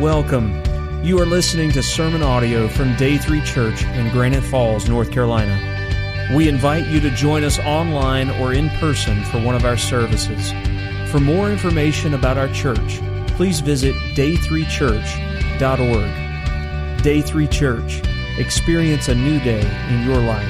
Welcome. 0.00 0.62
You 1.02 1.18
are 1.18 1.26
listening 1.26 1.72
to 1.72 1.82
sermon 1.82 2.22
audio 2.22 2.68
from 2.68 2.94
Day 2.94 3.18
3 3.18 3.40
Church 3.40 3.82
in 3.82 4.08
Granite 4.12 4.44
Falls, 4.44 4.88
North 4.88 5.10
Carolina. 5.10 6.30
We 6.36 6.48
invite 6.48 6.86
you 6.86 7.00
to 7.00 7.10
join 7.10 7.42
us 7.42 7.58
online 7.58 8.30
or 8.30 8.52
in 8.52 8.68
person 8.78 9.24
for 9.24 9.40
one 9.40 9.56
of 9.56 9.64
our 9.64 9.76
services. 9.76 10.52
For 11.10 11.18
more 11.18 11.50
information 11.50 12.14
about 12.14 12.38
our 12.38 12.46
church, 12.52 13.00
please 13.34 13.58
visit 13.58 13.92
day3church.org. 14.14 17.02
Day 17.02 17.20
3 17.20 17.48
Church. 17.48 18.00
Experience 18.38 19.08
a 19.08 19.16
new 19.16 19.40
day 19.40 19.68
in 19.90 20.06
your 20.06 20.20
life. 20.20 20.46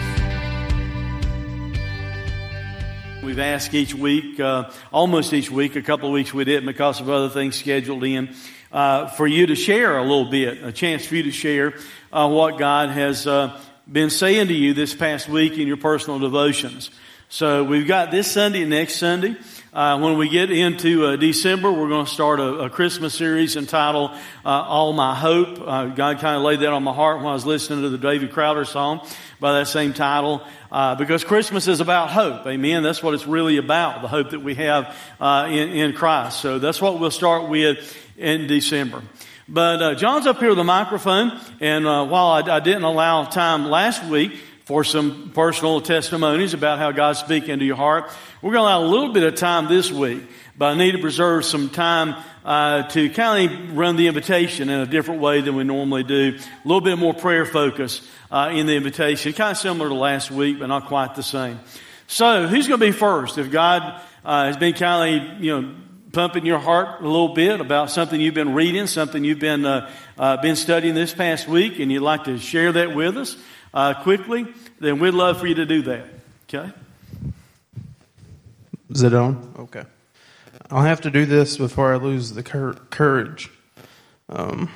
We've 3.22 3.38
asked 3.38 3.72
each 3.72 3.94
week, 3.94 4.38
uh, 4.40 4.70
almost 4.92 5.32
each 5.32 5.50
week, 5.50 5.74
a 5.74 5.82
couple 5.82 6.08
of 6.08 6.12
weeks 6.12 6.34
we 6.34 6.44
didn't 6.44 6.66
because 6.66 7.00
of 7.00 7.08
other 7.08 7.30
things 7.30 7.56
scheduled 7.56 8.04
in 8.04 8.34
uh, 8.72 9.08
for 9.08 9.26
you 9.26 9.46
to 9.46 9.54
share 9.54 9.98
a 9.98 10.02
little 10.02 10.30
bit, 10.30 10.62
a 10.62 10.72
chance 10.72 11.06
for 11.06 11.16
you 11.16 11.24
to 11.24 11.32
share 11.32 11.74
uh, 12.12 12.28
what 12.28 12.58
God 12.58 12.90
has 12.90 13.26
uh, 13.26 13.60
been 13.90 14.10
saying 14.10 14.48
to 14.48 14.54
you 14.54 14.74
this 14.74 14.94
past 14.94 15.28
week 15.28 15.58
in 15.58 15.66
your 15.66 15.76
personal 15.76 16.18
devotions. 16.18 16.90
So 17.30 17.62
we've 17.62 17.86
got 17.86 18.10
this 18.10 18.30
Sunday 18.30 18.62
and 18.62 18.70
next 18.70 18.96
Sunday. 18.96 19.36
Uh, 19.70 19.98
when 20.00 20.16
we 20.16 20.30
get 20.30 20.50
into 20.50 21.04
uh, 21.04 21.16
December, 21.16 21.70
we're 21.70 21.90
going 21.90 22.06
to 22.06 22.10
start 22.10 22.40
a, 22.40 22.64
a 22.64 22.70
Christmas 22.70 23.14
series 23.14 23.54
entitled 23.54 24.12
uh, 24.44 24.48
"All 24.48 24.94
My 24.94 25.14
Hope." 25.14 25.60
Uh, 25.60 25.86
God 25.88 26.20
kind 26.20 26.36
of 26.36 26.42
laid 26.42 26.60
that 26.60 26.72
on 26.72 26.82
my 26.82 26.94
heart 26.94 27.18
when 27.18 27.26
I 27.26 27.34
was 27.34 27.44
listening 27.44 27.82
to 27.82 27.90
the 27.90 27.98
David 27.98 28.32
Crowder 28.32 28.64
song 28.64 29.06
by 29.40 29.52
that 29.52 29.68
same 29.68 29.92
title, 29.92 30.42
uh, 30.72 30.94
because 30.94 31.22
Christmas 31.22 31.68
is 31.68 31.80
about 31.80 32.08
hope. 32.08 32.46
Amen. 32.46 32.82
That's 32.82 33.02
what 33.02 33.12
it's 33.12 33.26
really 33.26 33.58
about—the 33.58 34.08
hope 34.08 34.30
that 34.30 34.40
we 34.40 34.54
have 34.54 34.96
uh, 35.20 35.48
in, 35.50 35.68
in 35.68 35.92
Christ. 35.92 36.40
So 36.40 36.58
that's 36.58 36.80
what 36.80 36.98
we'll 36.98 37.10
start 37.10 37.50
with 37.50 37.94
in 38.18 38.46
December. 38.46 39.02
But 39.48 39.82
uh, 39.82 39.94
John's 39.94 40.26
up 40.26 40.38
here 40.38 40.50
with 40.50 40.58
a 40.58 40.64
microphone, 40.64 41.40
and 41.60 41.86
uh, 41.86 42.04
while 42.04 42.26
I, 42.26 42.56
I, 42.56 42.60
didn't 42.60 42.82
allow 42.82 43.24
time 43.24 43.64
last 43.64 44.04
week 44.04 44.32
for 44.64 44.84
some 44.84 45.30
personal 45.34 45.80
testimonies 45.80 46.52
about 46.52 46.78
how 46.78 46.92
God's 46.92 47.20
speaking 47.20 47.58
to 47.58 47.64
your 47.64 47.76
heart, 47.76 48.10
we're 48.42 48.52
going 48.52 48.64
to 48.64 48.68
allow 48.68 48.84
a 48.84 48.90
little 48.90 49.14
bit 49.14 49.22
of 49.22 49.36
time 49.36 49.66
this 49.66 49.90
week. 49.90 50.22
But 50.58 50.66
I 50.66 50.74
need 50.76 50.92
to 50.92 50.98
preserve 50.98 51.46
some 51.46 51.70
time 51.70 52.22
uh, 52.44 52.88
to 52.88 53.08
kind 53.10 53.50
of 53.50 53.76
run 53.78 53.96
the 53.96 54.08
invitation 54.08 54.68
in 54.68 54.80
a 54.80 54.86
different 54.86 55.20
way 55.20 55.40
than 55.40 55.54
we 55.54 55.64
normally 55.64 56.02
do. 56.02 56.36
A 56.36 56.68
little 56.68 56.82
bit 56.82 56.98
more 56.98 57.14
prayer 57.14 57.46
focus 57.46 58.06
uh, 58.30 58.50
in 58.52 58.66
the 58.66 58.74
invitation, 58.74 59.32
kind 59.32 59.52
of 59.52 59.56
similar 59.56 59.88
to 59.88 59.94
last 59.94 60.30
week, 60.30 60.58
but 60.58 60.66
not 60.66 60.86
quite 60.86 61.14
the 61.14 61.22
same. 61.22 61.60
So, 62.06 62.48
who's 62.48 62.68
going 62.68 62.80
to 62.80 62.86
be 62.86 62.92
first? 62.92 63.38
If 63.38 63.50
God 63.50 64.02
uh, 64.24 64.46
has 64.46 64.56
been 64.56 64.74
kind 64.74 65.32
of, 65.32 65.44
you 65.44 65.60
know, 65.60 65.74
pumping 66.18 66.44
your 66.44 66.58
heart 66.58 67.00
a 67.00 67.06
little 67.06 67.28
bit 67.28 67.60
about 67.60 67.92
something 67.92 68.20
you've 68.20 68.34
been 68.34 68.52
reading, 68.52 68.88
something 68.88 69.22
you've 69.22 69.38
been 69.38 69.64
uh, 69.64 69.88
uh, 70.18 70.36
been 70.38 70.56
studying 70.56 70.96
this 70.96 71.14
past 71.14 71.46
week, 71.46 71.78
and 71.78 71.92
you'd 71.92 72.02
like 72.02 72.24
to 72.24 72.38
share 72.38 72.72
that 72.72 72.92
with 72.92 73.16
us 73.16 73.36
uh, 73.72 73.94
quickly, 74.02 74.44
then 74.80 74.98
we'd 74.98 75.14
love 75.14 75.38
for 75.38 75.46
you 75.46 75.54
to 75.54 75.64
do 75.64 75.82
that. 75.82 76.06
Okay. 76.48 76.72
Is 78.90 79.04
it 79.04 79.14
on? 79.14 79.54
Okay. 79.60 79.84
I'll 80.72 80.82
have 80.82 81.02
to 81.02 81.10
do 81.12 81.24
this 81.24 81.56
before 81.56 81.94
I 81.94 81.98
lose 81.98 82.32
the 82.32 82.42
cur- 82.42 82.72
courage. 82.90 83.48
Um, 84.28 84.68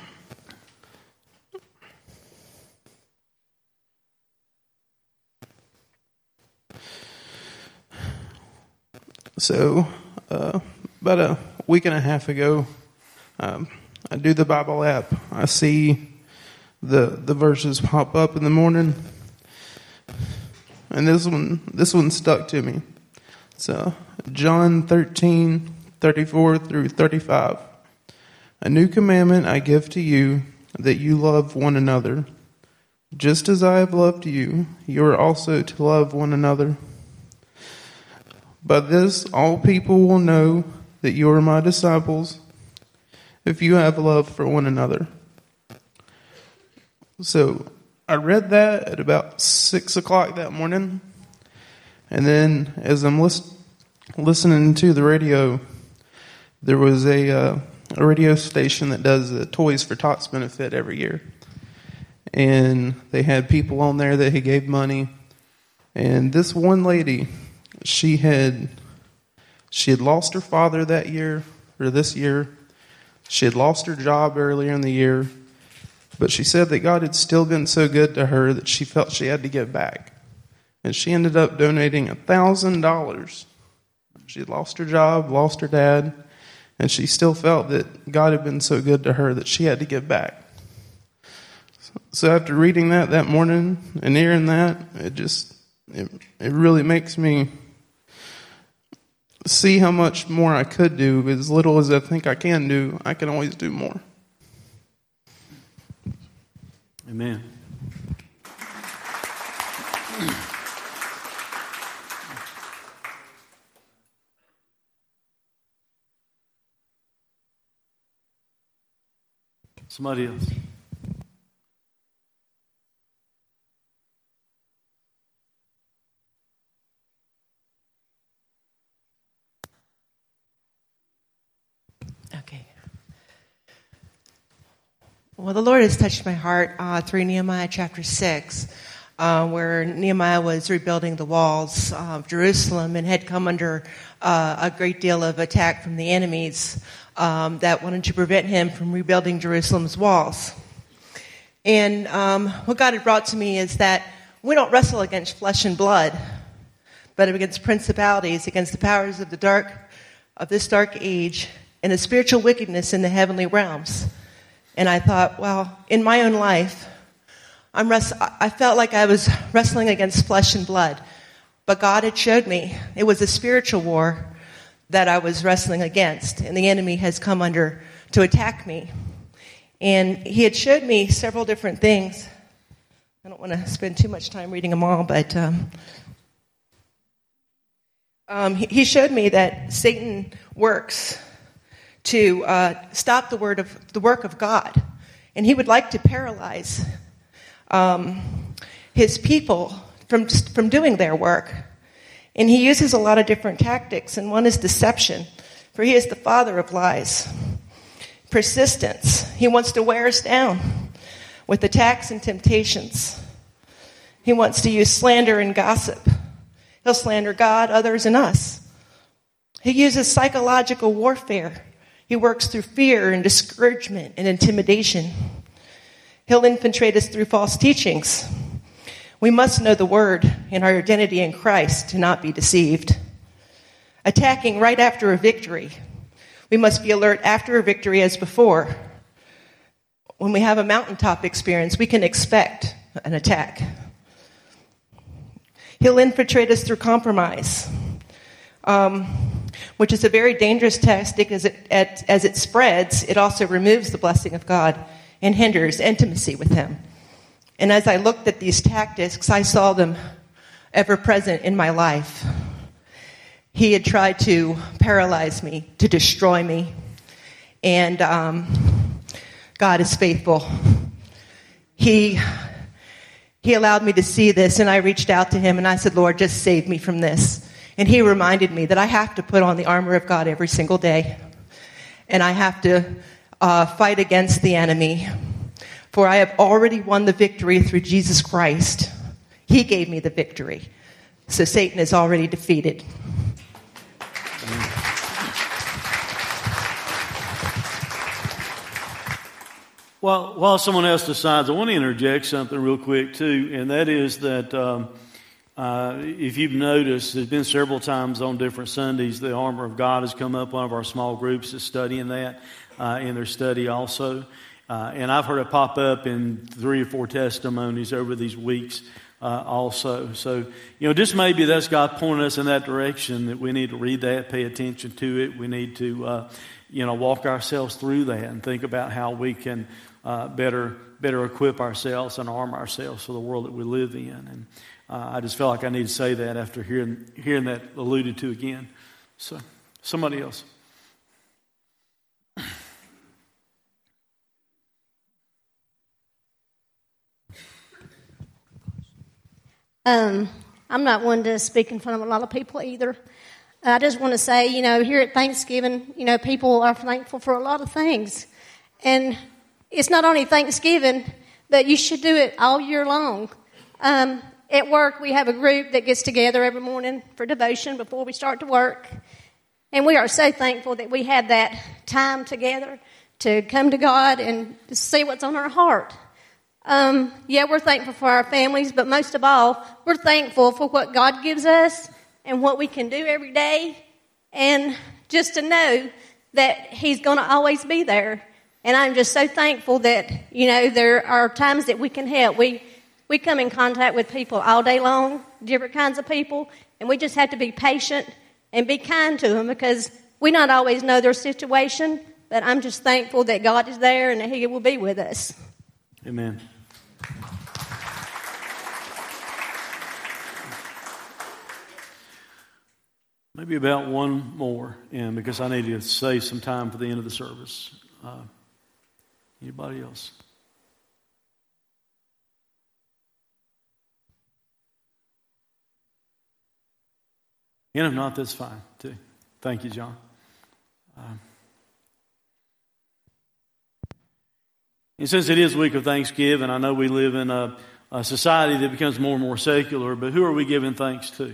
so, 9.37 9.85
uh, 10.31 10.61
about 11.03 11.19
a 11.19 11.37
week 11.67 11.83
and 11.83 11.93
a 11.93 11.99
half 11.99 12.29
ago, 12.29 12.65
um, 13.37 13.67
I 14.09 14.15
do 14.15 14.33
the 14.33 14.45
Bible 14.45 14.85
app. 14.85 15.13
I 15.33 15.43
see 15.43 16.07
the 16.81 17.07
the 17.07 17.33
verses 17.33 17.81
pop 17.81 18.15
up 18.15 18.37
in 18.37 18.45
the 18.45 18.49
morning, 18.49 18.95
and 20.89 21.05
this 21.05 21.25
one 21.27 21.59
this 21.73 21.93
one 21.93 22.09
stuck 22.09 22.47
to 22.47 22.61
me. 22.61 22.81
So 23.57 23.93
John 24.31 24.87
13, 24.87 25.73
34 25.99 26.57
through 26.59 26.87
35. 26.87 27.57
A 28.61 28.69
new 28.69 28.87
commandment 28.87 29.45
I 29.45 29.59
give 29.59 29.89
to 29.89 29.99
you, 29.99 30.43
that 30.79 30.95
you 30.95 31.17
love 31.17 31.53
one 31.53 31.75
another. 31.75 32.25
Just 33.17 33.49
as 33.49 33.61
I 33.61 33.79
have 33.79 33.93
loved 33.93 34.25
you, 34.25 34.67
you 34.87 35.03
are 35.03 35.17
also 35.17 35.63
to 35.63 35.83
love 35.83 36.13
one 36.13 36.31
another. 36.31 36.77
By 38.63 38.79
this, 38.79 39.25
all 39.33 39.57
people 39.57 40.07
will 40.07 40.19
know 40.19 40.63
that 41.03 41.11
you 41.11 41.29
are 41.29 41.41
my 41.41 41.59
disciples 41.59 42.39
if 43.43 43.61
you 43.61 43.75
have 43.75 43.97
love 43.97 44.29
for 44.29 44.47
one 44.47 44.65
another. 44.65 45.05
So 47.21 47.65
I 48.07 48.15
read 48.15 48.51
that 48.51 48.87
at 48.87 49.01
about 49.01 49.41
six 49.41 49.97
o'clock 49.97 50.37
that 50.37 50.53
morning. 50.53 51.01
And 52.09 52.25
then 52.25 52.73
as 52.77 53.03
I'm 53.03 53.19
list- 53.19 53.53
listening 54.15 54.75
to 54.75 54.93
the 54.93 55.03
radio, 55.03 55.59
there 56.61 56.77
was 56.77 57.05
a, 57.05 57.29
uh, 57.29 57.59
a 57.97 58.05
radio 58.05 58.35
station 58.35 58.87
that 58.89 59.03
does 59.03 59.29
the 59.29 59.45
Toys 59.45 59.83
for 59.83 59.97
Tots 59.97 60.27
benefit 60.27 60.73
every 60.73 60.97
year. 60.99 61.21
And 62.33 62.95
they 63.11 63.23
had 63.23 63.49
people 63.49 63.81
on 63.81 63.97
there 63.97 64.15
that 64.15 64.31
he 64.31 64.39
gave 64.39 64.69
money. 64.69 65.09
And 65.95 66.31
this 66.31 66.55
one 66.55 66.85
lady, 66.85 67.27
she 67.83 68.15
had 68.15 68.69
she 69.75 69.89
had 69.89 70.01
lost 70.01 70.35
her 70.35 70.39
father 70.39 70.85
that 70.85 71.09
year, 71.09 71.41
or 71.79 71.89
this 71.89 72.15
year. 72.15 72.47
She 73.27 73.45
had 73.45 73.55
lost 73.55 73.87
her 73.87 73.95
job 73.95 74.37
earlier 74.37 74.71
in 74.71 74.81
the 74.81 74.91
year. 74.91 75.27
But 76.19 76.31
she 76.31 76.43
said 76.43 76.69
that 76.69 76.81
God 76.81 77.01
had 77.01 77.15
still 77.15 77.43
been 77.43 77.65
so 77.65 77.87
good 77.87 78.13
to 78.13 78.27
her 78.27 78.53
that 78.53 78.67
she 78.67 78.85
felt 78.85 79.11
she 79.11 79.25
had 79.25 79.41
to 79.41 79.49
give 79.49 79.73
back. 79.73 80.13
And 80.83 80.95
she 80.95 81.11
ended 81.11 81.35
up 81.35 81.57
donating 81.57 82.05
$1,000. 82.05 83.45
She 84.27 84.39
had 84.39 84.47
lost 84.47 84.77
her 84.77 84.85
job, 84.85 85.31
lost 85.31 85.59
her 85.61 85.67
dad, 85.67 86.13
and 86.77 86.91
she 86.91 87.07
still 87.07 87.33
felt 87.33 87.69
that 87.69 88.11
God 88.11 88.31
had 88.31 88.43
been 88.43 88.61
so 88.61 88.79
good 88.79 89.03
to 89.05 89.13
her 89.13 89.33
that 89.33 89.47
she 89.47 89.63
had 89.63 89.79
to 89.79 89.85
give 89.85 90.07
back. 90.07 90.43
So 92.11 92.29
after 92.29 92.53
reading 92.53 92.89
that 92.89 93.09
that 93.09 93.25
morning 93.25 93.79
and 94.03 94.15
hearing 94.15 94.45
that, 94.45 94.77
it 94.93 95.15
just, 95.15 95.55
it, 95.91 96.11
it 96.39 96.51
really 96.51 96.83
makes 96.83 97.17
me 97.17 97.49
see 99.45 99.79
how 99.79 99.91
much 99.91 100.29
more 100.29 100.53
I 100.53 100.63
could 100.63 100.97
do. 100.97 101.27
As 101.29 101.49
little 101.49 101.77
as 101.77 101.91
I 101.91 101.99
think 101.99 102.27
I 102.27 102.35
can 102.35 102.67
do, 102.67 102.99
I 103.05 103.13
can 103.13 103.29
always 103.29 103.55
do 103.55 103.69
more. 103.69 103.99
Amen. 107.09 107.43
Somebody 119.87 120.25
else. 120.25 120.72
Well, 135.35 135.55
the 135.55 135.63
Lord 135.63 135.81
has 135.81 135.97
touched 135.97 136.27
my 136.27 136.33
heart 136.33 136.75
uh, 136.77 137.01
through 137.01 137.25
Nehemiah 137.25 137.67
chapter 137.67 138.03
6, 138.03 138.67
uh, 139.17 139.47
where 139.47 139.83
Nehemiah 139.83 140.39
was 140.39 140.69
rebuilding 140.69 141.15
the 141.15 141.25
walls 141.25 141.91
of 141.91 142.27
Jerusalem 142.27 142.95
and 142.95 143.07
had 143.07 143.25
come 143.25 143.47
under 143.47 143.81
uh, 144.21 144.57
a 144.61 144.69
great 144.69 145.01
deal 145.01 145.23
of 145.23 145.39
attack 145.39 145.81
from 145.81 145.95
the 145.95 146.11
enemies 146.11 146.79
um, 147.17 147.57
that 147.59 147.81
wanted 147.81 148.03
to 148.03 148.13
prevent 148.13 148.45
him 148.45 148.69
from 148.69 148.91
rebuilding 148.91 149.39
Jerusalem's 149.39 149.97
walls. 149.97 150.51
And 151.65 152.07
um, 152.09 152.49
what 152.65 152.77
God 152.77 152.93
had 152.93 153.03
brought 153.03 153.25
to 153.27 153.35
me 153.35 153.57
is 153.57 153.77
that 153.77 154.03
we 154.43 154.53
don't 154.53 154.71
wrestle 154.71 155.01
against 155.01 155.37
flesh 155.37 155.65
and 155.65 155.75
blood, 155.75 156.15
but 157.15 157.27
against 157.27 157.63
principalities, 157.63 158.45
against 158.45 158.71
the 158.71 158.77
powers 158.77 159.19
of 159.19 159.31
the 159.31 159.37
dark, 159.37 159.73
of 160.37 160.49
this 160.49 160.67
dark 160.67 160.95
age, 161.01 161.49
and 161.81 161.91
the 161.91 161.97
spiritual 161.97 162.39
wickedness 162.39 162.93
in 162.93 163.01
the 163.01 163.09
heavenly 163.09 163.47
realms. 163.47 164.05
And 164.75 164.89
I 164.89 164.99
thought, 164.99 165.39
well, 165.39 165.77
in 165.89 166.03
my 166.03 166.21
own 166.21 166.33
life, 166.33 166.87
I'm 167.73 167.89
rest- 167.89 168.13
I 168.19 168.49
felt 168.49 168.77
like 168.77 168.93
I 168.93 169.05
was 169.05 169.29
wrestling 169.53 169.89
against 169.89 170.25
flesh 170.25 170.55
and 170.55 170.65
blood. 170.65 171.01
But 171.65 171.79
God 171.79 172.03
had 172.03 172.17
showed 172.17 172.47
me 172.47 172.75
it 172.95 173.03
was 173.03 173.21
a 173.21 173.27
spiritual 173.27 173.81
war 173.81 174.25
that 174.89 175.07
I 175.07 175.19
was 175.19 175.43
wrestling 175.43 175.81
against, 175.81 176.41
and 176.41 176.55
the 176.55 176.67
enemy 176.67 176.97
has 176.97 177.19
come 177.19 177.41
under 177.41 177.81
to 178.11 178.21
attack 178.21 178.67
me. 178.67 178.91
And 179.81 180.17
he 180.17 180.43
had 180.43 180.55
showed 180.55 180.83
me 180.83 181.07
several 181.07 181.45
different 181.45 181.79
things. 181.79 182.27
I 183.25 183.29
don't 183.29 183.39
want 183.39 183.53
to 183.53 183.67
spend 183.67 183.97
too 183.97 184.07
much 184.07 184.29
time 184.29 184.51
reading 184.51 184.69
them 184.69 184.83
all, 184.83 185.03
but 185.03 185.35
um, 185.35 185.71
um, 188.27 188.55
he 188.55 188.85
showed 188.85 189.11
me 189.11 189.29
that 189.29 189.73
Satan 189.73 190.31
works 190.55 191.17
to 192.03 192.43
uh, 192.45 192.73
stop 192.91 193.29
the 193.29 193.37
word 193.37 193.59
of 193.59 193.93
the 193.93 193.99
work 193.99 194.23
of 194.23 194.37
God, 194.37 194.81
and 195.35 195.45
he 195.45 195.53
would 195.53 195.67
like 195.67 195.91
to 195.91 195.99
paralyze 195.99 196.85
um, 197.71 198.55
his 198.93 199.17
people 199.17 199.73
from 200.09 200.27
from 200.27 200.69
doing 200.69 200.97
their 200.97 201.15
work. 201.15 201.53
And 202.35 202.49
he 202.49 202.65
uses 202.65 202.93
a 202.93 202.97
lot 202.97 203.19
of 203.19 203.25
different 203.25 203.59
tactics, 203.59 204.17
and 204.17 204.31
one 204.31 204.45
is 204.45 204.57
deception, 204.57 205.25
for 205.73 205.83
he 205.83 205.93
is 205.93 206.07
the 206.07 206.15
father 206.15 206.57
of 206.57 206.73
lies. 206.73 207.31
Persistence. 208.31 209.31
He 209.33 209.47
wants 209.47 209.73
to 209.73 209.83
wear 209.83 210.07
us 210.07 210.21
down 210.21 210.59
with 211.45 211.63
attacks 211.63 212.09
and 212.09 212.21
temptations. 212.23 213.21
He 214.23 214.33
wants 214.33 214.61
to 214.61 214.71
use 214.71 214.89
slander 214.89 215.39
and 215.39 215.53
gossip. 215.53 215.99
He'll 216.83 216.93
slander 216.93 217.33
God, 217.33 217.69
others, 217.69 218.05
and 218.05 218.15
us. 218.15 218.65
He 219.61 219.71
uses 219.71 220.11
psychological 220.11 220.93
warfare. 220.93 221.63
He 222.13 222.17
works 222.17 222.45
through 222.45 222.61
fear 222.61 223.11
and 223.11 223.23
discouragement 223.23 224.13
and 224.17 224.27
intimidation. 224.27 225.09
He'll 226.27 226.45
infiltrate 226.45 226.95
us 226.95 227.07
through 227.07 227.25
false 227.25 227.57
teachings. 227.57 228.29
We 229.19 229.31
must 229.31 229.63
know 229.63 229.73
the 229.73 229.87
word 229.87 230.31
and 230.51 230.63
our 230.63 230.77
identity 230.77 231.21
in 231.21 231.33
Christ 231.33 231.89
to 231.89 231.97
not 231.97 232.21
be 232.21 232.31
deceived. 232.31 232.95
Attacking 234.05 234.59
right 234.59 234.79
after 234.79 235.11
a 235.11 235.17
victory. 235.17 235.71
We 236.51 236.57
must 236.57 236.83
be 236.83 236.91
alert 236.91 237.19
after 237.23 237.57
a 237.57 237.63
victory 237.63 238.03
as 238.03 238.15
before. 238.15 238.75
When 240.19 240.33
we 240.33 240.41
have 240.41 240.59
a 240.59 240.63
mountaintop 240.63 241.25
experience, 241.25 241.79
we 241.79 241.87
can 241.87 242.03
expect 242.03 242.75
an 243.03 243.15
attack. 243.15 243.59
He'll 245.79 245.97
infiltrate 245.97 246.51
us 246.51 246.63
through 246.63 246.75
compromise, 246.75 247.67
um, 248.65 249.32
which 249.77 249.93
is 249.93 250.03
a 250.03 250.09
very 250.09 250.33
dangerous 250.33 250.77
tactic 250.77 251.31
as 251.31 251.45
it, 251.45 251.55
as 251.71 252.25
it 252.25 252.37
spreads. 252.37 253.03
It 253.03 253.17
also 253.17 253.47
removes 253.47 253.91
the 253.91 253.97
blessing 253.97 254.33
of 254.33 254.45
God 254.45 254.79
and 255.21 255.33
hinders 255.35 255.79
intimacy 255.79 256.35
with 256.35 256.51
Him. 256.51 256.77
And 257.59 257.71
as 257.71 257.87
I 257.87 257.97
looked 257.97 258.27
at 258.27 258.39
these 258.39 258.61
tactics, 258.61 259.29
I 259.29 259.41
saw 259.41 259.73
them 259.73 259.95
ever 260.73 260.97
present 260.97 261.43
in 261.43 261.55
my 261.55 261.69
life. 261.69 262.25
He 263.53 263.73
had 263.73 263.85
tried 263.85 264.19
to 264.19 264.55
paralyze 264.79 265.43
me, 265.43 265.69
to 265.77 265.87
destroy 265.87 266.43
me, 266.43 266.73
and 267.63 268.01
um, 268.01 268.99
God 269.57 269.79
is 269.79 269.95
faithful. 269.95 270.45
He 271.75 272.19
he 273.43 273.55
allowed 273.55 273.83
me 273.83 273.91
to 273.93 274.03
see 274.03 274.31
this, 274.31 274.59
and 274.59 274.69
I 274.69 274.77
reached 274.77 275.09
out 275.09 275.31
to 275.31 275.39
him 275.39 275.57
and 275.57 275.67
I 275.67 275.75
said, 275.75 275.95
Lord, 275.95 276.17
just 276.17 276.43
save 276.43 276.67
me 276.67 276.77
from 276.77 276.99
this. 276.99 277.47
And 277.77 277.87
he 277.87 278.01
reminded 278.01 278.51
me 278.51 278.67
that 278.67 278.77
I 278.77 278.85
have 278.85 279.15
to 279.15 279.23
put 279.23 279.41
on 279.43 279.57
the 279.57 279.65
armor 279.65 279.95
of 279.95 280.05
God 280.05 280.27
every 280.27 280.47
single 280.47 280.77
day, 280.77 281.17
and 282.07 282.21
I 282.21 282.31
have 282.31 282.61
to 282.61 282.95
uh, 283.41 283.65
fight 283.65 283.99
against 283.99 284.41
the 284.41 284.55
enemy. 284.55 285.07
For 285.91 286.07
I 286.07 286.17
have 286.17 286.33
already 286.39 286.81
won 286.81 287.05
the 287.05 287.13
victory 287.13 287.61
through 287.61 287.81
Jesus 287.81 288.21
Christ. 288.21 288.89
He 289.45 289.63
gave 289.63 289.89
me 289.89 289.99
the 289.99 290.09
victory. 290.09 290.69
So 291.27 291.45
Satan 291.45 291.79
is 291.79 291.93
already 291.93 292.27
defeated. 292.27 292.83
Well, 300.01 300.33
while 300.35 300.57
someone 300.57 300.83
else 300.85 301.05
decides, 301.05 301.49
I 301.49 301.53
want 301.53 301.69
to 301.69 301.75
interject 301.75 302.25
something 302.25 302.59
real 302.59 302.77
quick 302.77 303.13
too, 303.13 303.51
and 303.53 303.71
that 303.71 303.87
is 303.87 304.19
that 304.19 304.53
um, 304.53 304.89
uh, 305.55 305.97
if 305.99 306.37
you've 306.37 306.51
noticed, 306.51 307.13
there's 307.13 307.27
been 307.27 307.43
several 307.43 307.79
times 307.79 308.21
on 308.21 308.37
different 308.37 308.69
Sundays 308.69 309.19
the 309.19 309.33
armor 309.33 309.65
of 309.65 309.77
God 309.77 310.01
has 310.01 310.13
come 310.13 310.33
up. 310.33 310.51
One 310.51 310.63
of 310.63 310.73
our 310.73 310.83
small 310.83 311.15
groups 311.15 311.53
is 311.53 311.61
studying 311.61 312.07
that 312.07 312.41
uh, 312.79 312.99
in 313.01 313.13
their 313.13 313.27
study 313.27 313.67
also, 313.67 314.25
uh, 314.67 314.91
and 314.95 315.11
I've 315.11 315.25
heard 315.25 315.39
it 315.39 315.51
pop 315.51 315.77
up 315.77 316.07
in 316.07 316.47
three 316.47 316.81
or 316.81 316.85
four 316.85 317.05
testimonies 317.05 317.93
over 317.93 318.15
these 318.15 318.35
weeks. 318.35 318.81
Uh, 319.21 319.41
also. 319.45 320.11
So, 320.11 320.39
you 320.79 320.87
know, 320.89 320.93
just 320.93 321.15
maybe 321.15 321.45
that's 321.45 321.69
God 321.69 321.91
pointing 321.91 322.25
us 322.25 322.37
in 322.37 322.47
that 322.47 322.65
direction 322.65 323.27
that 323.27 323.39
we 323.39 323.53
need 323.53 323.69
to 323.69 323.77
read 323.77 324.01
that, 324.01 324.27
pay 324.27 324.43
attention 324.43 324.91
to 324.97 325.19
it. 325.21 325.37
We 325.37 325.47
need 325.47 325.77
to, 325.77 326.05
uh, 326.05 326.29
you 326.69 326.85
know, 326.85 326.95
walk 326.95 327.25
ourselves 327.25 327.77
through 327.77 328.03
that 328.05 328.25
and 328.25 328.43
think 328.43 328.63
about 328.63 328.91
how 328.91 329.11
we 329.11 329.33
can 329.33 329.65
uh, 330.03 330.27
better 330.27 330.75
better 331.03 331.23
equip 331.25 331.59
ourselves 331.59 332.17
and 332.17 332.29
arm 332.29 332.53
ourselves 332.53 333.05
for 333.05 333.13
the 333.13 333.19
world 333.19 333.45
that 333.45 333.53
we 333.53 333.63
live 333.63 333.93
in. 333.93 334.09
And 334.09 334.45
uh, 334.93 335.13
I 335.13 335.21
just 335.21 335.35
felt 335.37 335.49
like 335.49 335.63
I 335.63 335.69
need 335.69 335.87
to 335.87 335.93
say 335.93 336.13
that 336.13 336.37
after 336.37 336.61
hearing 336.61 337.09
hearing 337.15 337.45
that 337.45 337.63
alluded 337.75 338.15
to 338.19 338.29
again. 338.29 338.69
So 339.17 339.39
somebody 339.81 340.21
else. 340.21 340.43
Um, 349.85 350.29
I'm 350.69 350.83
not 350.83 351.03
one 351.03 351.23
to 351.23 351.39
speak 351.39 351.71
in 351.71 351.79
front 351.79 351.99
of 351.99 352.07
a 352.07 352.09
lot 352.09 352.21
of 352.21 352.29
people 352.29 352.61
either. 352.61 352.95
I 353.63 353.79
just 353.79 353.99
want 353.99 354.13
to 354.13 354.19
say, 354.19 354.47
you 354.47 354.61
know, 354.61 354.83
here 354.83 355.01
at 355.01 355.15
Thanksgiving, 355.15 355.93
you 355.97 356.05
know, 356.05 356.19
people 356.19 356.61
are 356.61 356.75
thankful 356.75 357.17
for 357.17 357.33
a 357.33 357.41
lot 357.41 357.61
of 357.61 357.71
things. 357.71 358.27
And 358.83 359.17
it's 359.71 359.89
not 359.89 360.05
only 360.05 360.25
Thanksgiving, 360.25 361.03
but 361.49 361.65
you 361.65 361.77
should 361.77 362.01
do 362.01 362.15
it 362.15 362.35
all 362.37 362.61
year 362.61 362.85
long. 362.85 363.29
Um, 363.81 364.21
at 364.53 364.69
work, 364.69 364.99
we 364.99 365.11
have 365.13 365.27
a 365.27 365.33
group 365.33 365.71
that 365.71 365.83
gets 365.85 366.03
together 366.03 366.43
every 366.43 366.61
morning 366.61 367.01
for 367.15 367.25
devotion 367.25 367.75
before 367.75 368.05
we 368.05 368.13
start 368.13 368.39
to 368.41 368.45
work. 368.45 368.87
And 369.71 369.83
we 369.83 369.97
are 369.97 370.07
so 370.07 370.31
thankful 370.31 370.75
that 370.75 370.91
we 370.91 371.01
had 371.01 371.29
that 371.29 371.59
time 371.87 372.23
together 372.23 372.79
to 373.19 373.41
come 373.41 373.71
to 373.71 373.79
God 373.79 374.19
and 374.19 374.55
see 374.71 375.03
what's 375.03 375.23
on 375.23 375.35
our 375.35 375.49
heart. 375.49 375.91
Um, 376.65 377.11
yeah, 377.27 377.45
we're 377.49 377.59
thankful 377.59 377.93
for 377.93 378.07
our 378.07 378.23
families, 378.23 378.71
but 378.71 378.87
most 378.87 379.15
of 379.15 379.23
all, 379.23 379.61
we're 379.85 379.97
thankful 379.97 380.51
for 380.51 380.69
what 380.69 380.93
God 380.93 381.23
gives 381.23 381.45
us 381.45 381.89
and 382.23 382.39
what 382.39 382.59
we 382.59 382.67
can 382.67 382.89
do 382.89 383.03
every 383.03 383.31
day. 383.31 383.75
And 384.31 384.77
just 385.09 385.33
to 385.33 385.41
know 385.41 385.89
that 386.35 386.67
He's 386.67 387.01
going 387.01 387.17
to 387.17 387.27
always 387.27 387.65
be 387.65 387.81
there 387.81 388.23
and 388.63 388.77
I'm 388.77 388.95
just 388.95 389.11
so 389.11 389.27
thankful 389.27 389.79
that, 389.79 390.09
you 390.31 390.47
know, 390.47 390.69
there 390.69 391.05
are 391.05 391.27
times 391.27 391.65
that 391.65 391.79
we 391.79 391.89
can 391.89 392.07
help. 392.07 392.37
We, 392.37 392.63
we 393.13 393.19
come 393.19 393.39
in 393.39 393.51
contact 393.51 393.93
with 393.93 394.11
people 394.11 394.39
all 394.39 394.63
day 394.63 394.79
long, 394.79 395.23
different 395.43 395.71
kinds 395.71 395.99
of 395.99 396.07
people, 396.07 396.49
and 396.79 396.89
we 396.89 396.97
just 396.97 397.13
have 397.13 397.29
to 397.29 397.37
be 397.37 397.51
patient 397.51 398.09
and 398.51 398.65
be 398.65 398.79
kind 398.79 399.19
to 399.19 399.29
them 399.29 399.45
because 399.45 399.91
we 400.19 400.31
not 400.31 400.49
always 400.49 400.81
know 400.81 400.99
their 400.99 401.13
situation, 401.13 401.99
but 402.29 402.41
I'm 402.41 402.59
just 402.59 402.81
thankful 402.81 403.23
that 403.25 403.43
God 403.43 403.67
is 403.67 403.77
there 403.77 404.09
and 404.09 404.19
that 404.19 404.29
He 404.29 404.47
will 404.47 404.61
be 404.61 404.79
with 404.79 404.97
us. 404.97 405.31
Amen. 406.07 406.41
Maybe 413.35 413.53
about 413.53 413.89
one 413.89 414.35
more, 414.35 414.75
and 414.91 415.15
because 415.15 415.39
I 415.39 415.49
need 415.49 415.65
to 415.65 415.81
save 415.81 416.23
some 416.23 416.41
time 416.41 416.71
for 416.71 416.79
the 416.79 416.87
end 416.87 416.97
of 416.97 417.03
the 417.03 417.11
service. 417.11 417.75
Uh, 418.03 418.21
Anybody 419.39 419.81
else? 419.81 420.13
And 427.75 427.87
if 427.87 427.93
not, 427.93 428.15
that's 428.15 428.33
fine 428.33 428.61
too. 428.79 428.95
Thank 429.41 429.63
you, 429.63 429.69
John. 429.69 429.97
Um, 430.97 431.19
and 434.99 435.09
since 435.09 435.29
it 435.29 435.37
is 435.37 435.55
week 435.55 435.73
of 435.73 435.83
Thanksgiving, 435.83 436.49
I 436.49 436.59
know 436.59 436.73
we 436.73 436.87
live 436.87 437.15
in 437.15 437.31
a, 437.31 437.57
a, 437.91 438.03
society 438.03 438.57
that 438.59 438.71
becomes 438.71 438.99
more 438.99 439.13
and 439.13 439.21
more 439.21 439.37
secular, 439.37 439.95
but 439.95 440.13
who 440.13 440.23
are 440.23 440.31
we 440.31 440.45
giving 440.45 440.75
thanks 440.75 441.09
to? 441.11 441.33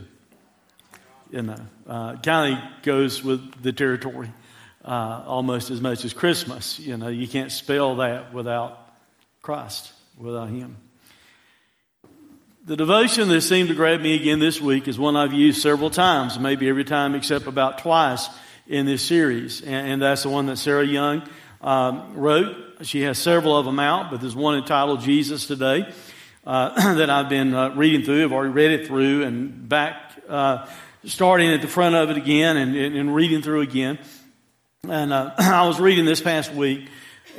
You 1.30 1.42
know, 1.44 1.62
uh, 1.88 2.16
kind 2.18 2.58
of 2.58 2.84
goes 2.84 3.24
with 3.24 3.62
the 3.62 3.74
territory 3.74 4.32
uh, 4.84 5.24
almost 5.28 5.70
as 5.70 5.82
much 5.82 6.06
as 6.06 6.14
Christmas. 6.14 6.80
You 6.80 6.98
know, 6.98 7.10
you 7.10 7.28
can't 7.28 7.52
spell 7.52 7.98
that 7.98 8.34
without 8.34 8.96
Christ, 9.42 9.92
without 10.18 10.50
Him. 10.50 10.78
The 12.70 12.78
devotion 12.78 13.30
that 13.30 13.42
seemed 13.42 13.70
to 13.70 13.74
grab 13.74 14.00
me 14.00 14.14
again 14.14 14.38
this 14.38 14.62
week 14.62 14.88
is 14.88 15.00
one 15.00 15.16
I've 15.16 15.34
used 15.34 15.60
several 15.60 15.90
times, 15.90 16.38
maybe 16.38 16.70
every 16.70 16.84
time 16.84 17.16
except 17.16 17.48
about 17.48 17.80
twice 17.80 18.30
in 18.68 18.86
this 18.86 19.02
series. 19.02 19.62
And, 19.62 19.94
and 19.94 20.02
that's 20.04 20.22
the 20.22 20.30
one 20.30 20.46
that 20.46 20.58
Sarah 20.58 20.86
Young 20.86 21.28
um, 21.62 22.14
wrote. 22.14 22.56
She 22.84 23.02
has 23.02 23.18
several 23.18 23.58
of 23.58 23.66
them 23.66 23.80
out, 23.80 24.12
but 24.12 24.22
there's 24.22 24.36
one 24.36 24.56
entitled 24.56 25.02
Jesus 25.02 25.48
Today 25.48 25.92
uh, 26.46 26.94
that 26.94 27.10
I've 27.10 27.28
been 27.28 27.56
uh, 27.56 27.74
reading 27.74 28.04
through. 28.04 28.24
I've 28.24 28.34
already 28.34 28.54
read 28.54 28.82
it 28.82 28.86
through 28.86 29.24
and 29.24 29.68
back, 29.68 30.22
uh, 30.30 30.68
starting 31.06 31.50
at 31.50 31.64
the 31.64 31.68
front 31.68 31.96
of 31.96 32.12
it 32.12 32.18
again 32.18 32.56
and, 32.56 32.76
and, 32.76 32.96
and 32.96 33.16
reading 33.16 33.42
through 33.42 33.62
again. 33.62 33.98
And 34.88 35.12
uh, 35.12 35.34
I 35.40 35.66
was 35.66 35.80
reading 35.80 36.06
this 36.06 36.22
past 36.22 36.54
week, 36.54 36.88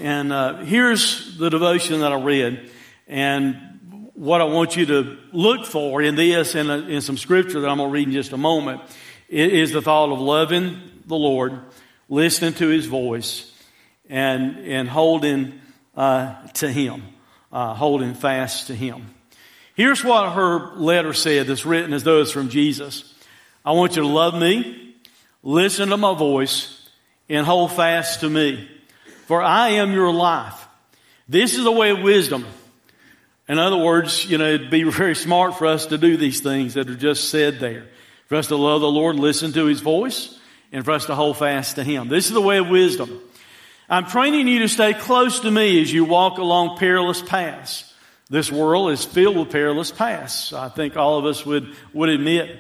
and 0.00 0.32
uh, 0.32 0.56
here's 0.64 1.38
the 1.38 1.50
devotion 1.50 2.00
that 2.00 2.10
I 2.10 2.20
read. 2.20 2.68
And 3.06 3.69
what 4.20 4.42
I 4.42 4.44
want 4.44 4.76
you 4.76 4.84
to 4.84 5.16
look 5.32 5.64
for 5.64 6.02
in 6.02 6.14
this 6.14 6.54
and 6.54 6.68
in 6.90 7.00
some 7.00 7.16
scripture 7.16 7.60
that 7.60 7.70
I'm 7.70 7.78
going 7.78 7.88
to 7.88 7.92
read 7.94 8.08
in 8.08 8.12
just 8.12 8.32
a 8.32 8.36
moment 8.36 8.82
is 9.30 9.72
the 9.72 9.80
thought 9.80 10.12
of 10.12 10.20
loving 10.20 10.78
the 11.06 11.16
Lord 11.16 11.58
listening 12.10 12.52
to 12.54 12.68
his 12.68 12.84
voice 12.84 13.50
and, 14.10 14.58
and 14.58 14.90
holding 14.90 15.58
uh, 15.96 16.34
to 16.48 16.70
him, 16.70 17.02
uh, 17.50 17.72
holding 17.72 18.12
fast 18.12 18.66
to 18.66 18.74
him. 18.74 19.06
Here's 19.74 20.04
what 20.04 20.34
her 20.34 20.76
letter 20.76 21.14
said 21.14 21.46
that's 21.46 21.64
written 21.64 21.94
as 21.94 22.04
though 22.04 22.20
it's 22.20 22.30
from 22.30 22.50
Jesus. 22.50 23.14
I 23.64 23.72
want 23.72 23.96
you 23.96 24.02
to 24.02 24.08
love 24.08 24.34
me, 24.34 24.96
listen 25.42 25.88
to 25.88 25.96
my 25.96 26.14
voice, 26.14 26.90
and 27.30 27.46
hold 27.46 27.72
fast 27.72 28.20
to 28.20 28.28
me. 28.28 28.68
For 29.24 29.40
I 29.40 29.70
am 29.70 29.92
your 29.92 30.12
life. 30.12 30.68
This 31.26 31.56
is 31.56 31.64
the 31.64 31.72
way 31.72 31.88
of 31.88 32.02
wisdom. 32.02 32.44
In 33.50 33.58
other 33.58 33.78
words, 33.78 34.30
you 34.30 34.38
know, 34.38 34.46
it'd 34.46 34.70
be 34.70 34.84
very 34.84 35.16
smart 35.16 35.58
for 35.58 35.66
us 35.66 35.86
to 35.86 35.98
do 35.98 36.16
these 36.16 36.40
things 36.40 36.74
that 36.74 36.88
are 36.88 36.94
just 36.94 37.30
said 37.30 37.58
there. 37.58 37.88
For 38.28 38.36
us 38.36 38.46
to 38.46 38.54
love 38.54 38.80
the 38.80 38.86
Lord, 38.86 39.16
listen 39.16 39.52
to 39.54 39.64
His 39.64 39.80
voice, 39.80 40.38
and 40.70 40.84
for 40.84 40.92
us 40.92 41.06
to 41.06 41.16
hold 41.16 41.36
fast 41.36 41.74
to 41.74 41.82
Him. 41.82 42.06
This 42.06 42.26
is 42.26 42.32
the 42.32 42.40
way 42.40 42.58
of 42.58 42.68
wisdom. 42.68 43.20
I'm 43.88 44.06
training 44.06 44.46
you 44.46 44.60
to 44.60 44.68
stay 44.68 44.94
close 44.94 45.40
to 45.40 45.50
me 45.50 45.82
as 45.82 45.92
you 45.92 46.04
walk 46.04 46.38
along 46.38 46.78
perilous 46.78 47.22
paths. 47.22 47.92
This 48.28 48.52
world 48.52 48.92
is 48.92 49.04
filled 49.04 49.36
with 49.36 49.50
perilous 49.50 49.90
paths. 49.90 50.52
I 50.52 50.68
think 50.68 50.96
all 50.96 51.18
of 51.18 51.26
us 51.26 51.44
would, 51.44 51.74
would 51.92 52.08
admit. 52.08 52.56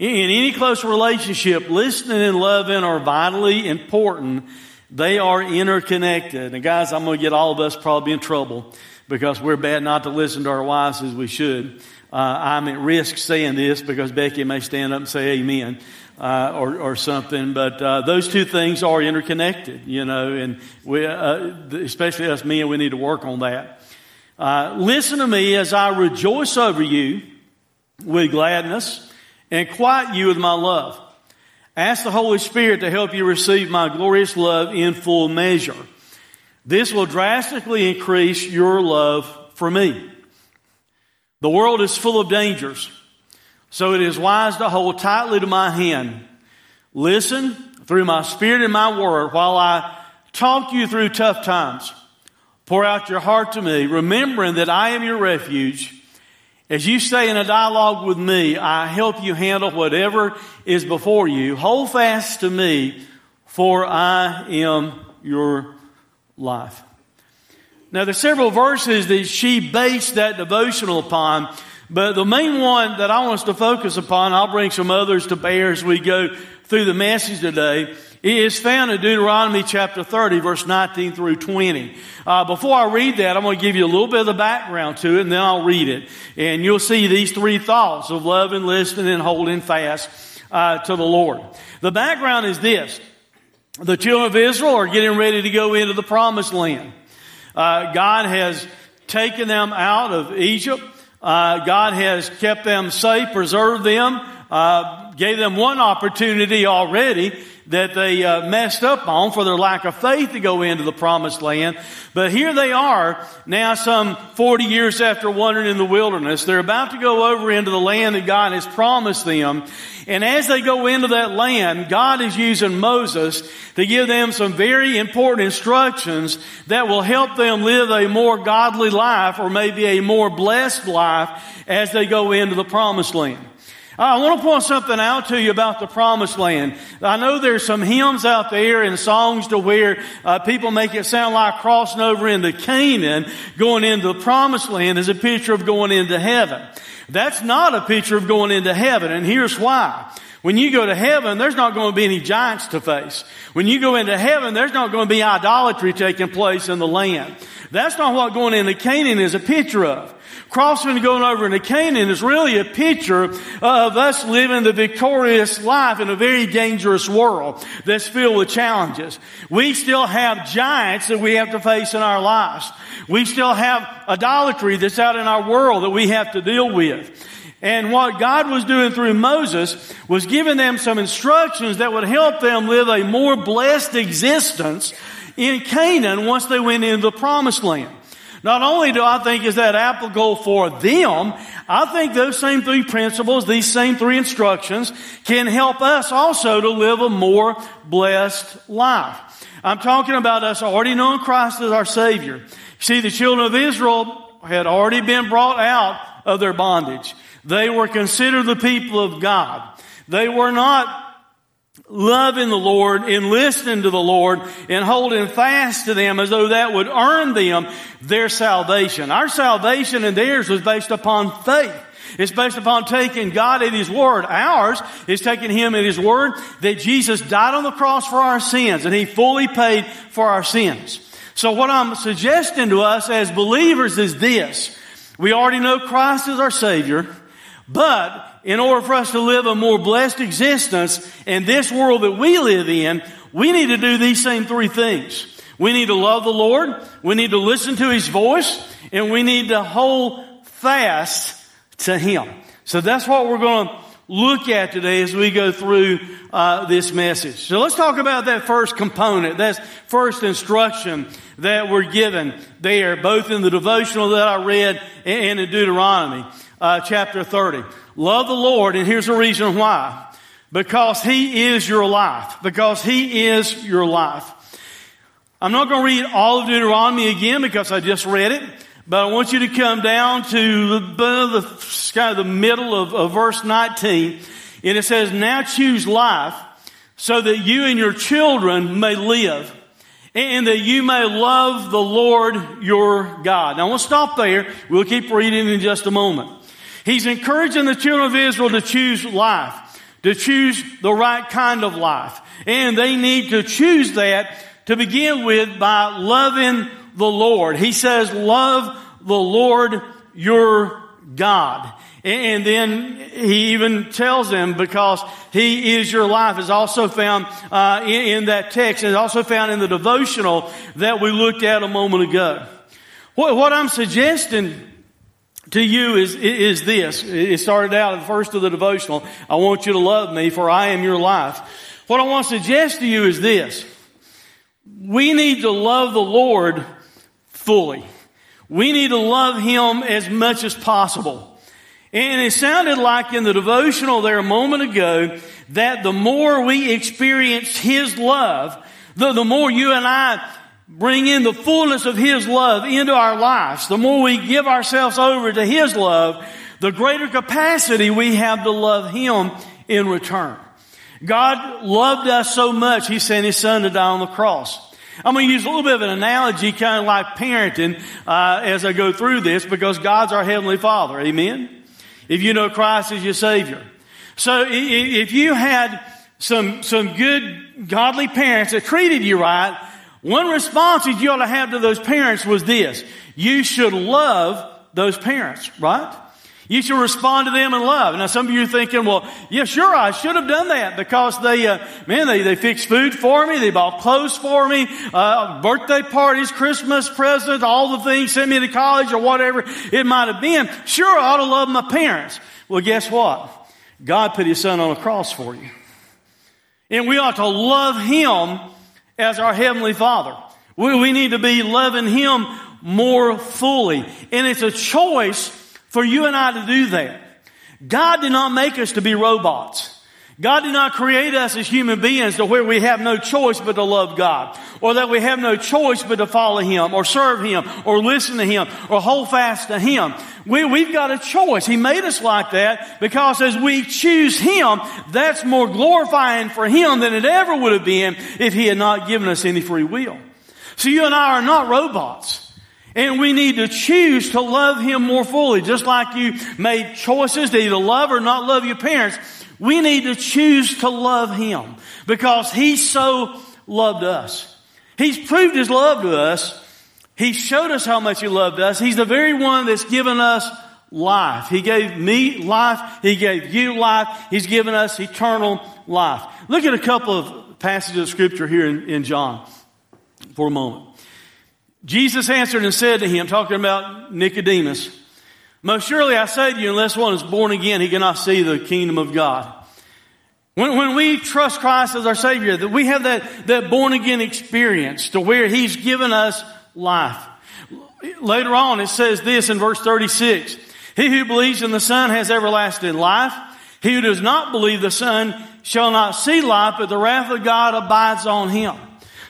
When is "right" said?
300.92-301.28, 379.18-379.56, 385.60-385.94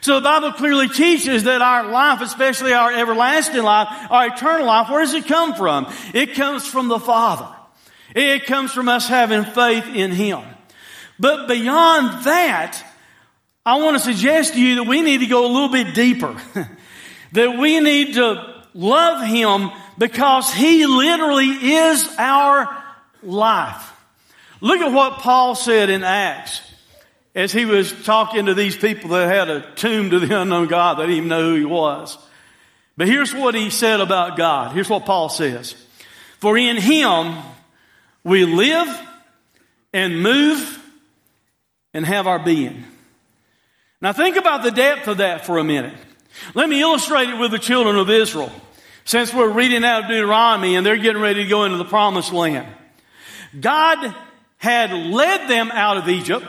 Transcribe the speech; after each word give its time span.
So 0.02 0.14
the 0.14 0.22
Bible 0.22 0.52
clearly 0.52 0.88
teaches 0.88 1.44
that 1.44 1.60
our 1.60 1.90
life, 1.90 2.22
especially 2.22 2.72
our 2.72 2.92
everlasting 2.92 3.62
life, 3.62 3.88
our 4.10 4.28
eternal 4.28 4.66
life, 4.66 4.88
where 4.88 5.00
does 5.00 5.12
it 5.12 5.26
come 5.26 5.54
from? 5.54 5.92
It 6.14 6.34
comes 6.34 6.66
from 6.66 6.88
the 6.88 6.98
Father. 6.98 7.48
It 8.14 8.46
comes 8.46 8.72
from 8.72 8.88
us 8.88 9.06
having 9.06 9.44
faith 9.44 9.86
in 9.94 10.10
Him. 10.10 10.42
But 11.18 11.48
beyond 11.48 12.24
that, 12.24 12.82
I 13.66 13.78
want 13.78 13.98
to 13.98 14.02
suggest 14.02 14.54
to 14.54 14.60
you 14.60 14.76
that 14.76 14.84
we 14.84 15.02
need 15.02 15.18
to 15.18 15.26
go 15.26 15.44
a 15.44 15.52
little 15.52 15.68
bit 15.68 15.94
deeper. 15.94 16.34
that 17.32 17.58
we 17.58 17.78
need 17.80 18.14
to 18.14 18.64
love 18.72 19.26
Him 19.26 19.70
because 19.98 20.52
He 20.52 20.86
literally 20.86 21.50
is 21.74 22.08
our 22.16 22.74
life. 23.22 23.92
Look 24.62 24.80
at 24.80 24.92
what 24.92 25.18
Paul 25.18 25.54
said 25.54 25.90
in 25.90 26.02
Acts 26.02 26.62
as 27.34 27.52
he 27.52 27.64
was 27.64 27.92
talking 28.04 28.46
to 28.46 28.54
these 28.54 28.76
people 28.76 29.10
that 29.10 29.28
had 29.28 29.48
a 29.48 29.60
tomb 29.74 30.10
to 30.10 30.18
the 30.18 30.40
unknown 30.40 30.66
God, 30.66 30.98
they 30.98 31.02
didn't 31.02 31.16
even 31.16 31.28
know 31.28 31.50
who 31.50 31.54
he 31.56 31.64
was. 31.64 32.18
But 32.96 33.08
here's 33.08 33.34
what 33.34 33.54
he 33.54 33.70
said 33.70 34.00
about 34.00 34.36
God. 34.36 34.72
Here's 34.72 34.88
what 34.88 35.06
Paul 35.06 35.28
says. 35.28 35.74
For 36.38 36.58
in 36.58 36.76
him 36.76 37.36
we 38.24 38.44
live 38.44 38.88
and 39.92 40.22
move 40.22 40.78
and 41.94 42.04
have 42.04 42.26
our 42.26 42.38
being. 42.38 42.84
Now 44.00 44.12
think 44.12 44.36
about 44.36 44.62
the 44.62 44.70
depth 44.70 45.08
of 45.08 45.18
that 45.18 45.46
for 45.46 45.58
a 45.58 45.64
minute. 45.64 45.94
Let 46.54 46.68
me 46.68 46.80
illustrate 46.80 47.28
it 47.28 47.38
with 47.38 47.50
the 47.50 47.58
children 47.58 47.96
of 47.96 48.08
Israel. 48.10 48.52
Since 49.04 49.34
we're 49.34 49.50
reading 49.50 49.84
out 49.84 50.04
of 50.04 50.08
Deuteronomy 50.08 50.76
and 50.76 50.84
they're 50.84 50.96
getting 50.96 51.22
ready 51.22 51.42
to 51.42 51.48
go 51.48 51.64
into 51.64 51.78
the 51.78 51.84
promised 51.84 52.32
land. 52.32 52.68
God 53.58 54.14
had 54.58 54.92
led 54.92 55.48
them 55.48 55.70
out 55.72 55.96
of 55.96 56.08
Egypt. 56.08 56.46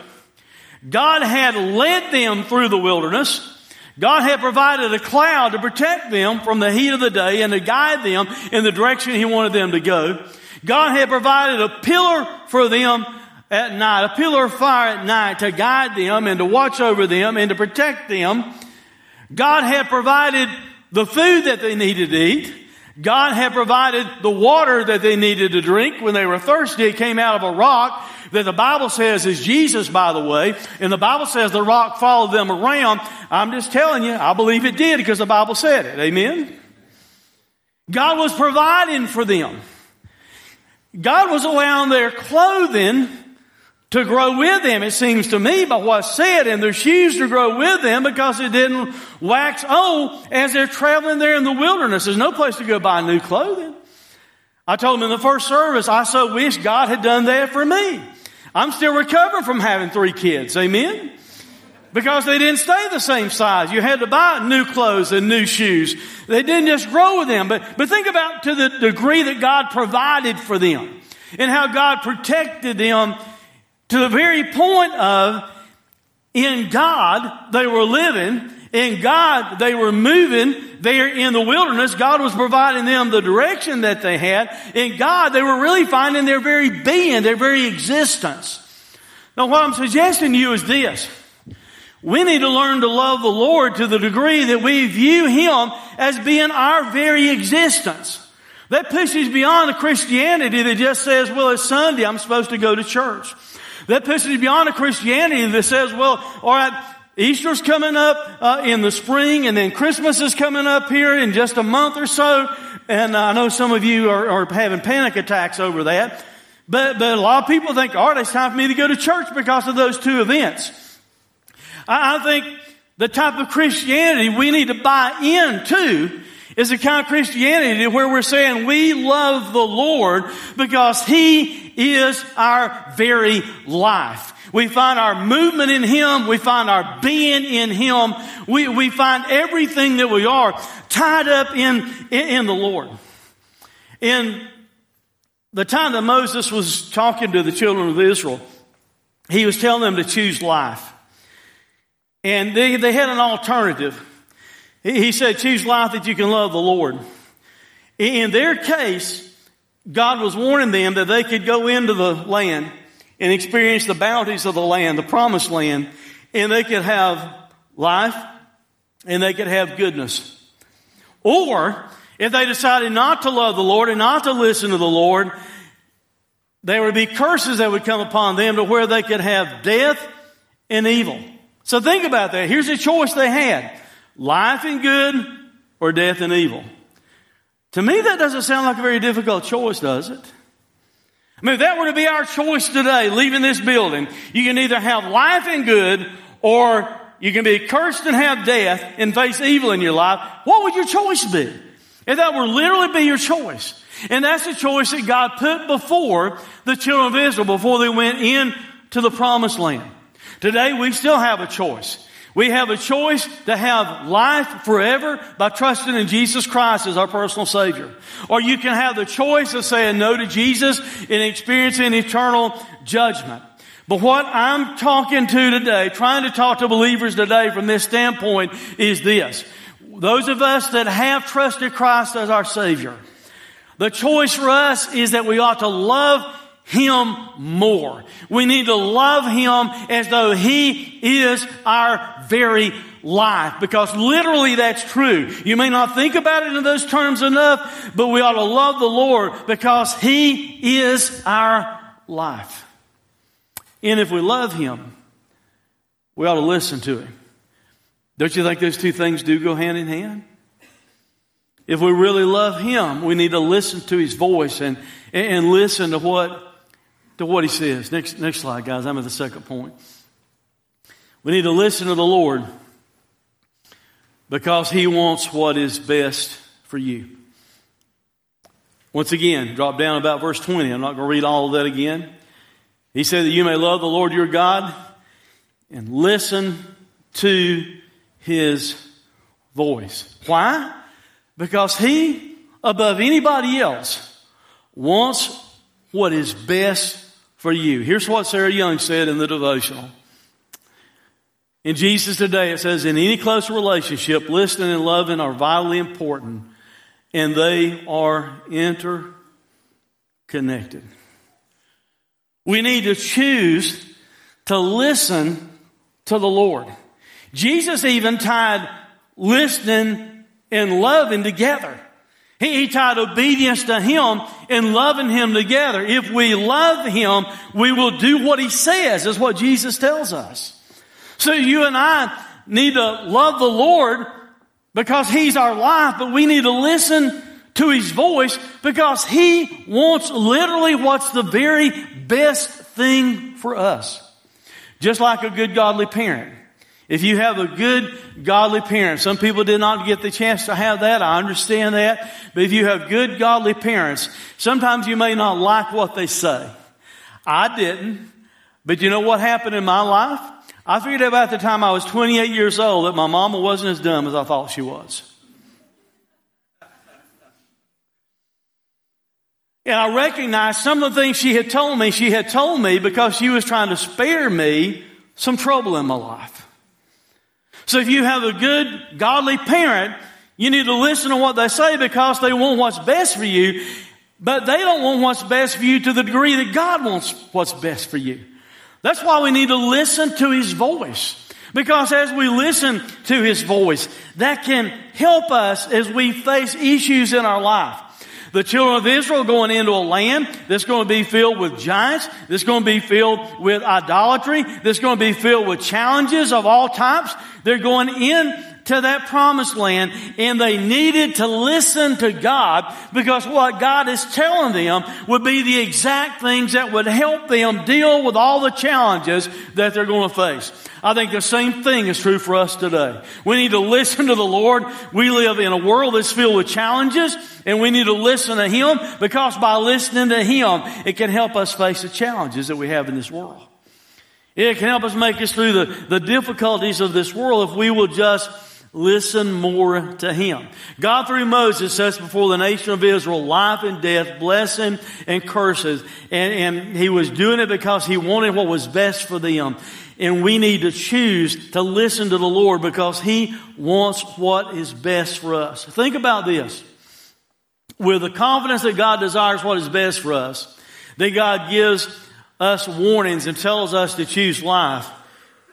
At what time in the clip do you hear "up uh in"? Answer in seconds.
107.95-108.81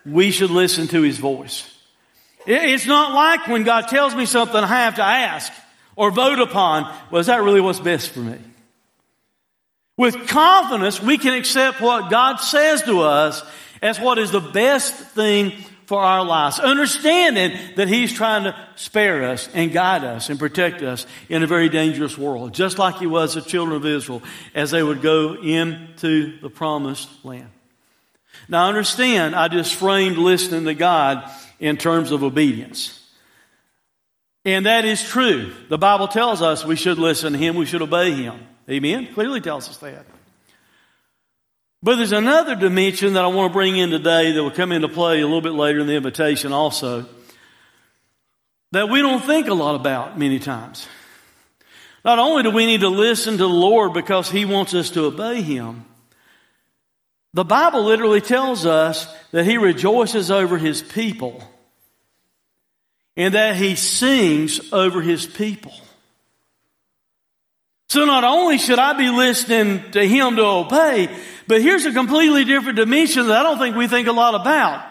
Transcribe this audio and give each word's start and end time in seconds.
we 0.05 0.31
should 0.31 0.51
listen 0.51 0.89
to 0.89 1.03
His 1.03 1.19
voice. 1.19 1.78
It's 2.51 2.87
not 2.87 3.13
like 3.13 3.47
when 3.47 3.65
God 3.65 3.89
tells 3.89 4.15
me 4.15 4.25
something 4.25 4.57
I 4.57 4.67
have 4.67 4.95
to 4.95 5.05
ask 5.05 5.53
or 5.97 6.11
vote 6.11 6.39
upon, 6.39 6.91
is 7.13 7.27
that 7.27 7.43
really 7.43 7.61
what's 7.61 7.79
best 7.79 8.09
for 8.09 8.21
me? 8.21 8.39
With 9.99 10.29
confidence, 10.29 11.03
we 11.03 11.19
can 11.19 11.35
accept 11.35 11.83
what 11.83 12.11
God 12.11 12.37
says 12.37 12.83
to 12.85 13.01
us 13.03 13.45
as 13.83 14.01
what 14.01 14.17
is 14.17 14.31
the 14.31 14.41
best 14.41 14.95
thing 14.95 15.53
for 15.85 16.01
our 16.01 16.25
lives, 16.25 16.59
understanding 16.59 17.59
that 17.77 17.89
He's 17.89 18.15
trying 18.15 18.45
to 18.45 18.57
spare 18.77 19.25
us 19.25 19.49
and 19.53 19.71
guide 19.71 20.05
us 20.05 20.31
and 20.31 20.39
protect 20.39 20.81
us 20.83 21.07
in 21.29 21.43
a 21.43 21.47
very 21.47 21.69
dangerous 21.69 22.17
world, 22.17 22.55
just 22.55 22.79
like 22.79 22.97
He 22.97 23.07
was 23.07 23.35
the 23.35 23.43
children 23.43 23.77
of 23.77 23.85
Israel 23.85 24.23
as 24.55 24.71
they 24.71 24.83
would 24.83 25.03
go 25.03 25.35
into 25.35 26.39
the 26.41 26.49
promised 26.49 27.09
land. 27.25 27.51
Now 28.49 28.69
understand, 28.69 29.35
I 29.35 29.49
just 29.49 29.75
framed 29.75 30.17
listening 30.17 30.65
to 30.65 30.75
God 30.75 31.31
in 31.59 31.77
terms 31.77 32.11
of 32.13 32.23
obedience. 32.23 32.95
And 34.45 34.67
that 34.67 34.85
is 34.85 35.03
true. 35.03 35.53
The 35.69 35.79
Bible 35.79 36.09
tells 36.09 36.41
us 36.41 36.65
we 36.65 36.77
should 36.77 36.99
listen 36.99 37.33
to 37.33 37.39
Him, 37.39 37.57
we 37.57 37.67
should 37.67 37.83
obey 37.83 38.13
Him. 38.13 38.39
Amen? 38.69 39.13
Clearly 39.15 39.41
tells 39.41 39.69
us 39.69 39.77
that. 39.79 40.07
But 41.83 41.97
there's 41.97 42.13
another 42.13 42.57
dimension 42.57 43.13
that 43.15 43.25
I 43.25 43.29
want 43.29 43.51
to 43.51 43.53
bring 43.53 43.77
in 43.77 43.91
today 43.91 44.33
that 44.33 44.43
will 44.43 44.51
come 44.51 44.73
into 44.73 44.89
play 44.89 45.21
a 45.21 45.27
little 45.27 45.41
bit 45.41 45.53
later 45.53 45.81
in 45.81 45.87
the 45.87 45.95
invitation 45.95 46.53
also 46.53 47.07
that 48.73 48.89
we 48.89 49.01
don't 49.01 49.25
think 49.25 49.47
a 49.47 49.55
lot 49.55 49.75
about 49.75 50.19
many 50.19 50.39
times. 50.39 50.87
Not 52.05 52.19
only 52.19 52.43
do 52.43 52.51
we 52.51 52.67
need 52.67 52.81
to 52.81 52.89
listen 52.89 53.35
to 53.35 53.39
the 53.39 53.49
Lord 53.49 53.93
because 53.93 54.31
He 54.31 54.45
wants 54.45 54.75
us 54.75 54.91
to 54.91 55.05
obey 55.05 55.43
Him, 55.43 55.85
the 57.35 57.45
Bible 57.45 57.85
literally 57.85 58.21
tells 58.21 58.67
us 58.67 59.07
that 59.33 59.45
He 59.45 59.59
rejoices 59.59 60.31
over 60.31 60.59
His 60.59 60.83
people 60.83 61.43
and 63.17 63.35
that 63.35 63.57
He 63.57 63.75
sings 63.75 64.73
over 64.73 65.03
His 65.03 65.27
people. 65.27 65.73
So 67.89 68.05
not 68.05 68.25
only 68.25 68.59
should 68.59 68.79
I 68.79 68.93
be 68.93 69.09
listening 69.09 69.91
to 69.93 70.07
Him 70.07 70.37
to 70.37 70.45
obey, 70.45 71.09
but 71.47 71.63
here's 71.63 71.87
a 71.87 71.93
completely 71.93 72.45
different 72.45 72.77
dimension 72.77 73.27
that 73.29 73.39
I 73.39 73.43
don't 73.43 73.59
think 73.59 73.77
we 73.77 73.89
think 73.89 74.09
a 74.09 74.13
lot 74.13 74.35
about. 74.35 74.87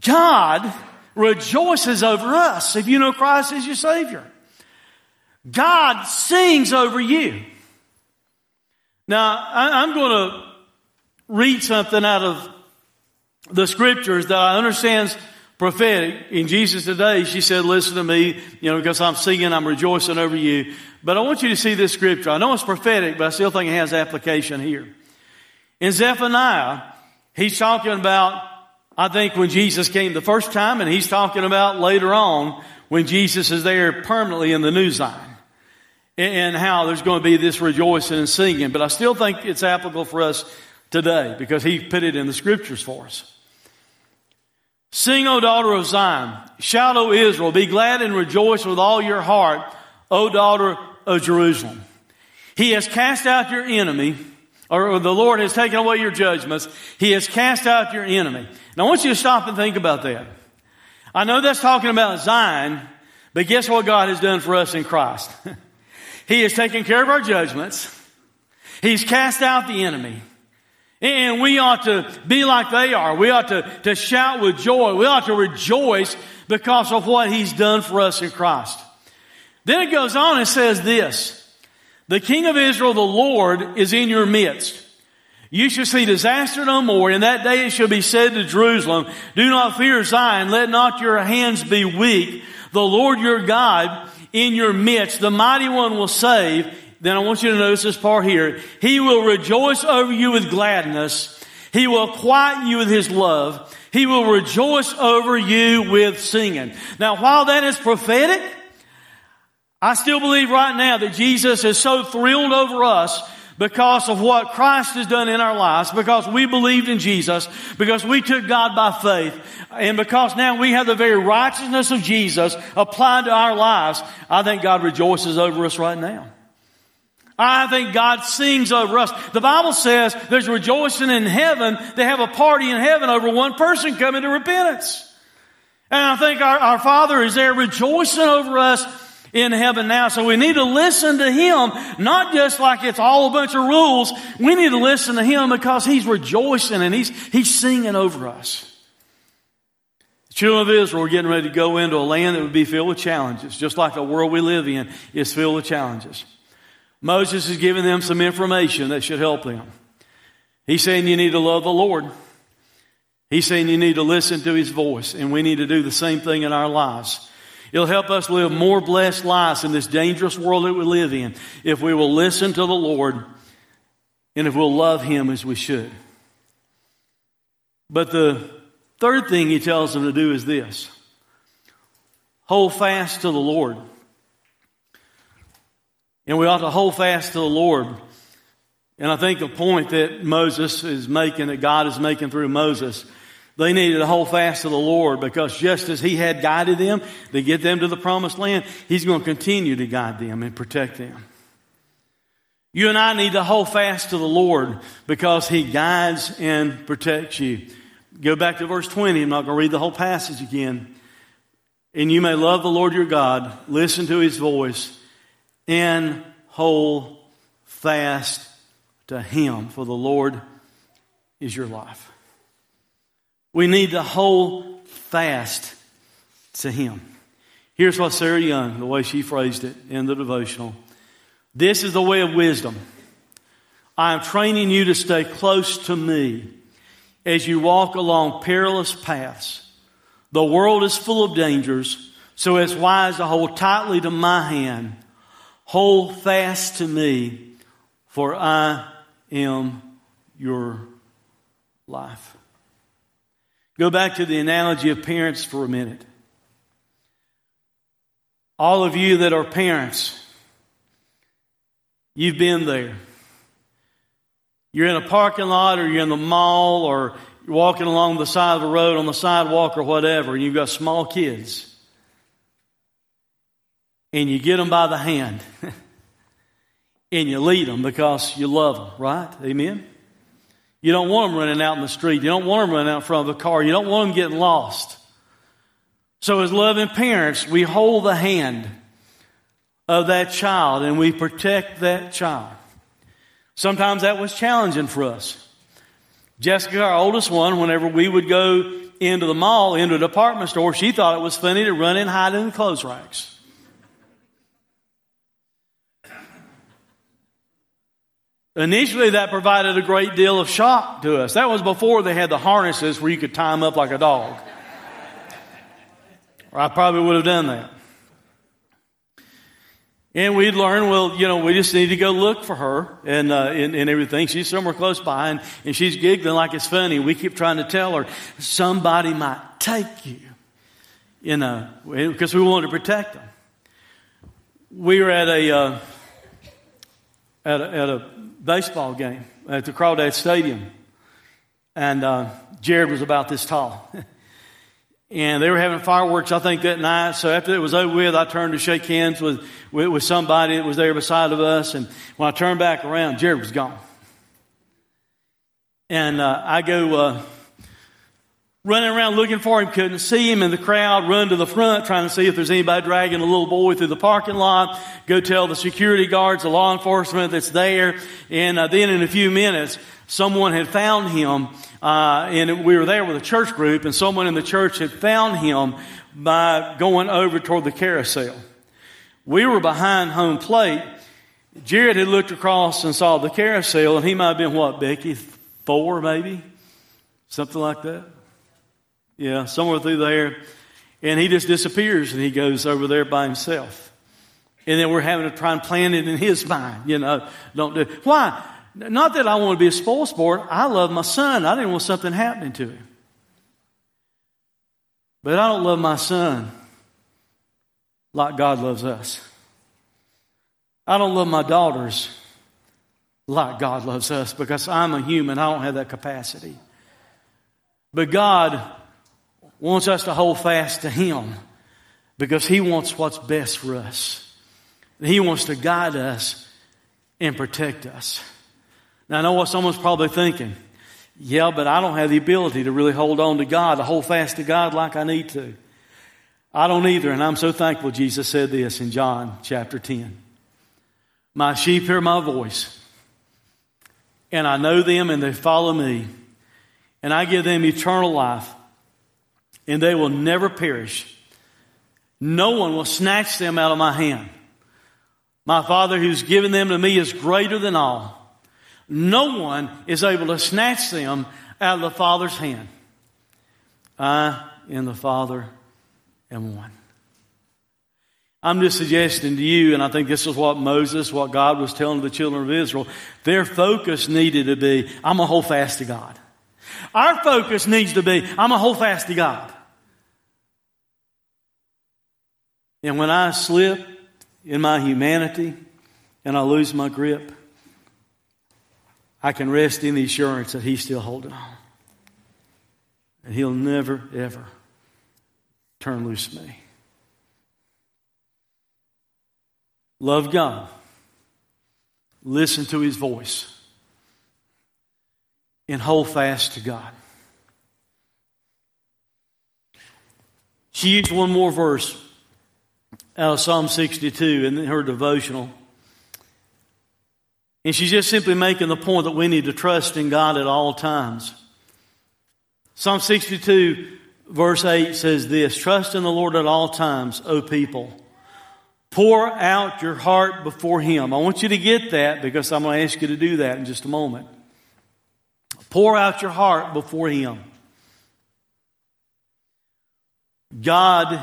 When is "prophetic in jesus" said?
15.58-16.84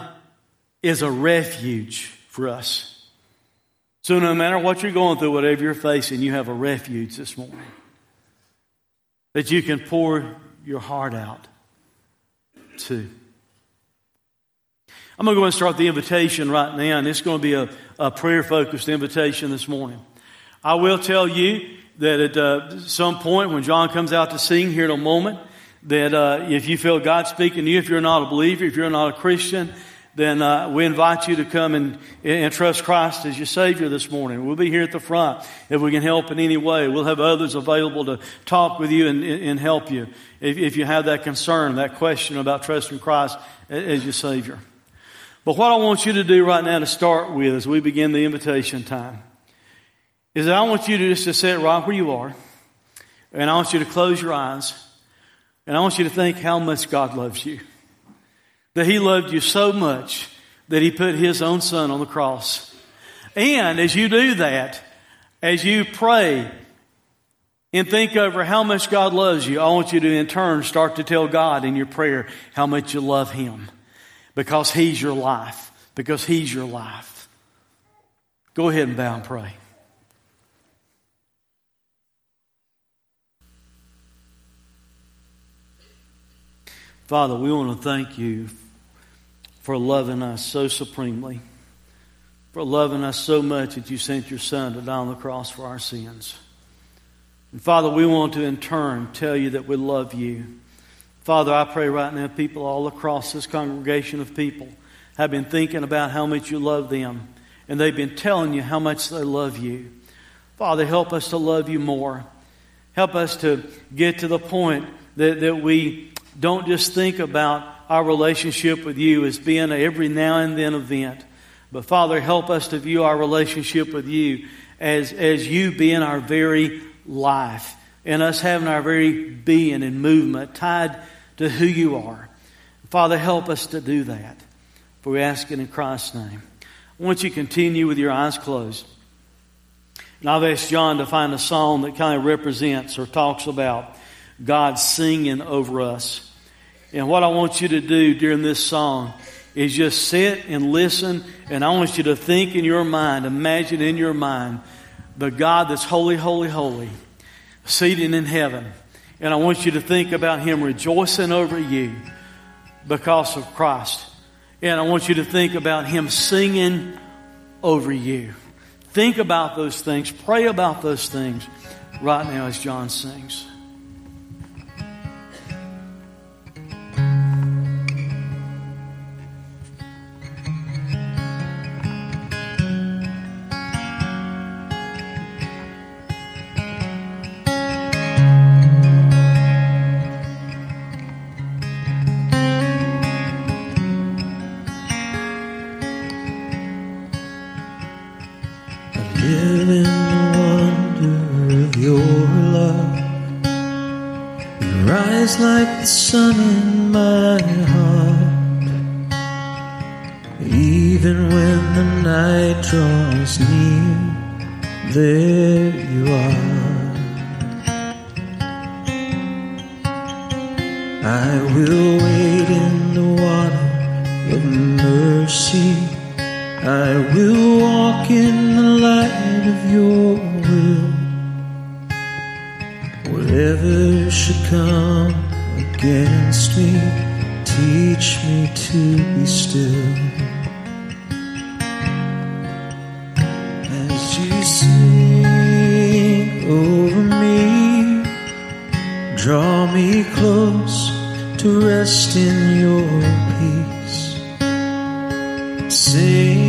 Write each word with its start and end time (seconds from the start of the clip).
is 0.81 1.03
a 1.03 1.11
refuge 1.11 2.05
for 2.29 2.49
us. 2.49 3.05
So 4.01 4.17
no 4.17 4.33
matter 4.33 4.57
what 4.57 4.81
you're 4.81 4.91
going 4.91 5.19
through, 5.19 5.33
whatever 5.33 5.61
you're 5.61 5.75
facing, 5.75 6.21
you 6.21 6.31
have 6.31 6.47
a 6.47 6.53
refuge 6.53 7.15
this 7.15 7.37
morning 7.37 7.61
that 9.35 9.51
you 9.51 9.61
can 9.61 9.81
pour 9.81 10.35
your 10.65 10.79
heart 10.79 11.13
out 11.13 11.47
to. 12.77 13.07
I'm 15.19 15.25
going 15.25 15.35
to 15.35 15.41
go 15.41 15.45
and 15.45 15.53
start 15.53 15.77
the 15.77 15.85
invitation 15.85 16.49
right 16.49 16.75
now, 16.75 16.97
and 16.97 17.07
it's 17.07 17.21
going 17.21 17.37
to 17.37 17.43
be 17.43 17.53
a, 17.53 17.69
a 17.99 18.09
prayer 18.09 18.41
focused 18.41 18.89
invitation 18.89 19.51
this 19.51 19.67
morning. 19.67 19.99
I 20.63 20.73
will 20.73 20.97
tell 20.97 21.27
you 21.27 21.77
that 21.99 22.19
at 22.21 22.37
uh, 22.37 22.79
some 22.79 23.19
point 23.19 23.51
when 23.51 23.61
John 23.61 23.89
comes 23.89 24.13
out 24.13 24.31
to 24.31 24.39
sing 24.39 24.71
here 24.71 24.85
in 24.85 24.91
a 24.91 24.97
moment, 24.97 25.37
that 25.83 26.13
uh, 26.13 26.45
if 26.49 26.67
you 26.67 26.77
feel 26.77 26.99
God 26.99 27.27
speaking 27.27 27.65
to 27.65 27.71
you, 27.71 27.77
if 27.77 27.89
you're 27.89 28.01
not 28.01 28.23
a 28.23 28.25
believer, 28.29 28.63
if 28.63 28.75
you're 28.75 28.89
not 28.89 29.15
a 29.15 29.17
Christian, 29.17 29.73
then 30.15 30.41
uh, 30.41 30.69
we 30.69 30.85
invite 30.85 31.27
you 31.27 31.35
to 31.37 31.45
come 31.45 31.75
and, 31.75 31.97
and 32.23 32.53
trust 32.53 32.85
Christ 32.85 33.25
as 33.25 33.37
your 33.37 33.45
Savior 33.45 33.89
this 33.89 34.09
morning. 34.09 34.45
We'll 34.45 34.55
be 34.55 34.69
here 34.69 34.81
at 34.81 34.93
the 34.93 34.99
front 34.99 35.45
if 35.69 35.81
we 35.81 35.91
can 35.91 36.01
help 36.01 36.31
in 36.31 36.39
any 36.39 36.57
way. 36.57 36.87
We'll 36.87 37.03
have 37.03 37.19
others 37.19 37.55
available 37.55 38.05
to 38.05 38.19
talk 38.45 38.79
with 38.79 38.91
you 38.91 39.07
and, 39.07 39.23
and 39.23 39.59
help 39.59 39.91
you 39.91 40.07
if, 40.39 40.57
if 40.57 40.77
you 40.77 40.85
have 40.85 41.05
that 41.05 41.23
concern, 41.23 41.75
that 41.75 41.95
question 41.95 42.37
about 42.37 42.63
trusting 42.63 42.99
Christ 42.99 43.37
as 43.69 44.03
your 44.03 44.13
Savior. 44.13 44.57
But 45.43 45.57
what 45.57 45.71
I 45.71 45.75
want 45.77 46.05
you 46.05 46.13
to 46.13 46.23
do 46.23 46.45
right 46.45 46.63
now 46.63 46.79
to 46.79 46.85
start 46.85 47.31
with 47.31 47.53
as 47.53 47.67
we 47.67 47.81
begin 47.81 48.13
the 48.13 48.23
invitation 48.23 48.83
time 48.83 49.23
is 50.35 50.45
that 50.45 50.55
I 50.55 50.61
want 50.61 50.87
you 50.87 50.97
to 50.97 51.09
just 51.09 51.23
to 51.25 51.33
sit 51.33 51.59
right 51.59 51.85
where 51.85 51.95
you 51.95 52.11
are 52.11 52.35
and 53.33 53.49
I 53.49 53.55
want 53.55 53.73
you 53.73 53.79
to 53.79 53.85
close 53.85 54.21
your 54.21 54.33
eyes 54.33 54.73
and 55.67 55.77
I 55.77 55.79
want 55.81 55.97
you 55.97 56.03
to 56.03 56.09
think 56.09 56.37
how 56.37 56.59
much 56.59 56.89
God 56.89 57.15
loves 57.15 57.45
you. 57.45 57.59
That 58.73 58.85
He 58.85 58.99
loved 58.99 59.31
you 59.31 59.39
so 59.39 59.71
much 59.71 60.29
that 60.67 60.81
He 60.81 60.91
put 60.91 61.15
His 61.15 61.41
own 61.41 61.61
Son 61.61 61.91
on 61.91 61.99
the 61.99 62.05
cross. 62.05 62.75
And 63.35 63.79
as 63.79 63.95
you 63.95 64.09
do 64.09 64.35
that, 64.35 64.81
as 65.41 65.63
you 65.63 65.85
pray 65.85 66.51
and 67.71 67.87
think 67.87 68.15
over 68.15 68.43
how 68.43 68.63
much 68.63 68.89
God 68.89 69.13
loves 69.13 69.47
you, 69.47 69.59
I 69.59 69.67
want 69.69 69.93
you 69.93 69.99
to 69.99 70.11
in 70.11 70.27
turn 70.27 70.63
start 70.63 70.95
to 70.95 71.03
tell 71.03 71.27
God 71.27 71.65
in 71.65 71.75
your 71.75 71.85
prayer 71.85 72.27
how 72.53 72.65
much 72.65 72.93
you 72.93 73.01
love 73.01 73.31
Him 73.31 73.69
because 74.35 74.71
He's 74.71 75.01
your 75.01 75.13
life, 75.13 75.71
because 75.95 76.25
He's 76.25 76.53
your 76.53 76.65
life. 76.65 77.29
Go 78.53 78.69
ahead 78.69 78.87
and 78.87 78.97
bow 78.97 79.15
and 79.15 79.23
pray. 79.23 79.53
Father, 87.09 87.33
we 87.33 87.51
want 87.51 87.75
to 87.75 87.83
thank 87.83 88.19
you 88.19 88.49
for 89.61 89.75
loving 89.75 90.21
us 90.21 90.45
so 90.45 90.67
supremely, 90.67 91.41
for 92.51 92.61
loving 92.63 93.03
us 93.03 93.17
so 93.17 93.41
much 93.41 93.73
that 93.73 93.89
you 93.89 93.97
sent 93.97 94.29
your 94.29 94.37
Son 94.37 94.73
to 94.73 94.81
die 94.81 94.93
on 94.93 95.07
the 95.07 95.15
cross 95.15 95.49
for 95.49 95.65
our 95.65 95.79
sins. 95.79 96.37
And 97.51 97.59
Father, 97.59 97.89
we 97.89 98.05
want 98.05 98.33
to 98.33 98.43
in 98.43 98.57
turn 98.57 99.11
tell 99.11 99.35
you 99.35 99.49
that 99.49 99.67
we 99.67 99.75
love 99.75 100.13
you. 100.13 100.59
Father, 101.21 101.51
I 101.51 101.65
pray 101.65 101.89
right 101.89 102.13
now, 102.13 102.27
people 102.27 102.63
all 102.63 102.85
across 102.85 103.33
this 103.33 103.47
congregation 103.47 104.21
of 104.21 104.35
people 104.35 104.69
have 105.17 105.31
been 105.31 105.45
thinking 105.45 105.83
about 105.83 106.11
how 106.11 106.27
much 106.27 106.51
you 106.51 106.59
love 106.59 106.91
them, 106.91 107.27
and 107.67 107.79
they've 107.79 107.95
been 107.95 108.17
telling 108.17 108.53
you 108.53 108.61
how 108.61 108.77
much 108.77 109.09
they 109.09 109.23
love 109.23 109.57
you. 109.57 109.89
Father, 110.57 110.85
help 110.85 111.11
us 111.11 111.29
to 111.29 111.37
love 111.37 111.69
you 111.69 111.79
more. 111.79 112.23
Help 112.93 113.15
us 113.15 113.37
to 113.37 113.63
get 113.95 114.19
to 114.19 114.27
the 114.27 114.37
point 114.37 114.85
that, 115.15 115.39
that 115.39 115.55
we 115.55 116.11
don't 116.39 116.67
just 116.67 116.93
think 116.93 117.19
about 117.19 117.75
our 117.89 118.03
relationship 118.03 118.85
with 118.85 118.97
you 118.97 119.25
as 119.25 119.37
being 119.37 119.71
a 119.71 119.75
every 119.75 120.07
now 120.07 120.39
and 120.39 120.57
then 120.57 120.73
event. 120.73 121.25
But 121.71 121.85
Father, 121.85 122.19
help 122.19 122.49
us 122.49 122.69
to 122.69 122.79
view 122.79 123.03
our 123.03 123.17
relationship 123.17 123.93
with 123.93 124.07
you 124.07 124.47
as, 124.79 125.11
as 125.11 125.47
you 125.47 125.71
being 125.71 126.01
our 126.01 126.19
very 126.19 126.81
life 127.05 127.75
and 128.05 128.21
us 128.21 128.41
having 128.41 128.67
our 128.67 128.81
very 128.81 129.29
being 129.29 129.83
and 129.83 130.01
movement 130.01 130.55
tied 130.55 130.95
to 131.37 131.49
who 131.49 131.65
you 131.65 131.97
are. 131.97 132.29
Father, 132.89 133.17
help 133.17 133.49
us 133.49 133.67
to 133.67 133.81
do 133.81 134.05
that. 134.05 134.37
For 135.01 135.11
we 135.13 135.21
ask 135.21 135.51
it 135.51 135.59
in 135.59 135.67
Christ's 135.67 136.15
name. 136.15 136.41
I 136.63 137.03
want 137.03 137.23
you 137.23 137.29
to 137.29 137.35
continue 137.35 137.87
with 137.87 137.97
your 137.97 138.11
eyes 138.11 138.37
closed. 138.37 138.85
And 140.21 140.29
I've 140.29 140.43
asked 140.43 140.69
John 140.69 140.97
to 140.97 141.05
find 141.05 141.33
a 141.33 141.39
song 141.39 141.83
that 141.83 141.95
kind 141.95 142.17
of 142.19 142.25
represents 142.25 142.99
or 142.99 143.05
talks 143.05 143.47
about 143.47 143.95
God 144.43 144.75
singing 144.75 145.41
over 145.41 145.81
us. 145.81 146.28
And 146.91 147.07
what 147.07 147.23
I 147.23 147.27
want 147.27 147.61
you 147.61 147.67
to 147.69 147.81
do 147.81 148.15
during 148.15 148.41
this 148.41 148.63
song 148.63 149.13
is 149.55 149.73
just 149.73 150.07
sit 150.07 150.45
and 150.47 150.71
listen, 150.71 151.23
and 151.49 151.63
I 151.63 151.69
want 151.71 151.97
you 151.97 152.05
to 152.05 152.15
think 152.15 152.55
in 152.55 152.63
your 152.63 152.83
mind, 152.83 153.25
imagine 153.25 153.81
in 153.81 153.97
your 153.97 154.13
mind, 154.13 154.61
the 155.17 155.29
God 155.29 155.69
that's 155.69 155.83
holy, 155.83 156.15
holy, 156.15 156.49
holy, 156.49 156.89
seated 157.65 158.13
in 158.13 158.25
heaven. 158.25 158.71
And 159.19 159.33
I 159.33 159.37
want 159.37 159.65
you 159.65 159.73
to 159.73 159.81
think 159.81 160.13
about 160.13 160.39
Him 160.39 160.63
rejoicing 160.63 161.31
over 161.31 161.59
you 161.59 161.93
because 162.87 163.35
of 163.35 163.53
Christ. 163.53 164.05
And 164.61 164.79
I 164.79 164.83
want 164.83 165.09
you 165.09 165.15
to 165.15 165.25
think 165.25 165.55
about 165.55 165.85
Him 165.85 166.09
singing 166.09 166.97
over 167.61 167.91
you. 167.91 168.33
Think 168.91 169.17
about 169.17 169.55
those 169.55 169.81
things. 169.81 170.09
Pray 170.09 170.45
about 170.45 170.81
those 170.81 171.09
things 171.09 171.45
right 172.01 172.25
now 172.25 172.47
as 172.47 172.59
John 172.59 172.89
sings. 172.89 173.45
Even 210.69 211.29
when 211.29 211.59
the 211.73 211.83
night 212.03 212.61
draws 212.61 213.39
near, 213.39 213.89
there 214.93 215.73
you 215.93 216.05
are. 216.13 216.59
I 221.01 221.41
will 221.55 221.97
wait 222.05 222.49
in 222.61 222.93
the 222.93 223.07
water 223.23 223.67
of 224.35 224.45
mercy. 224.45 225.73
I 226.61 226.89
will 227.15 227.61
walk 227.65 228.11
in 228.11 228.55
the 228.57 228.69
light 228.87 229.43
of 229.53 229.59
your 229.73 230.17
will. 230.45 230.85
Whatever 233.11 234.11
should 234.11 234.43
come 234.51 235.15
against 235.57 236.55
me, 236.55 236.79
teach 237.43 238.23
me 238.23 238.51
to 238.53 238.97
be 239.15 239.25
still. 239.25 240.08
draw 249.21 249.65
me 249.73 250.05
close 250.15 250.91
to 251.37 251.67
rest 251.67 252.15
in 252.15 252.59
your 252.61 252.87
peace. 253.37 254.15
Sing 255.67 256.48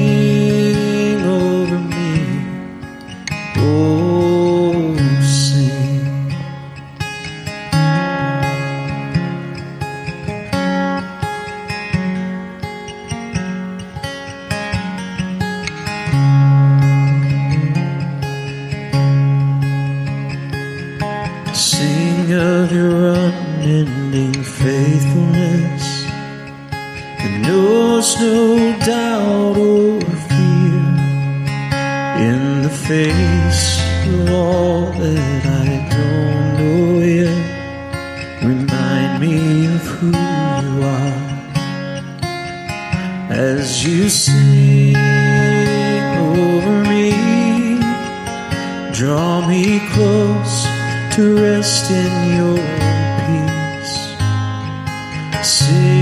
close 50.00 50.64
to 51.14 51.22
rest 51.42 51.90
in 51.90 52.12
your 52.38 52.56
peace. 53.26 53.96
Sing 55.46 55.99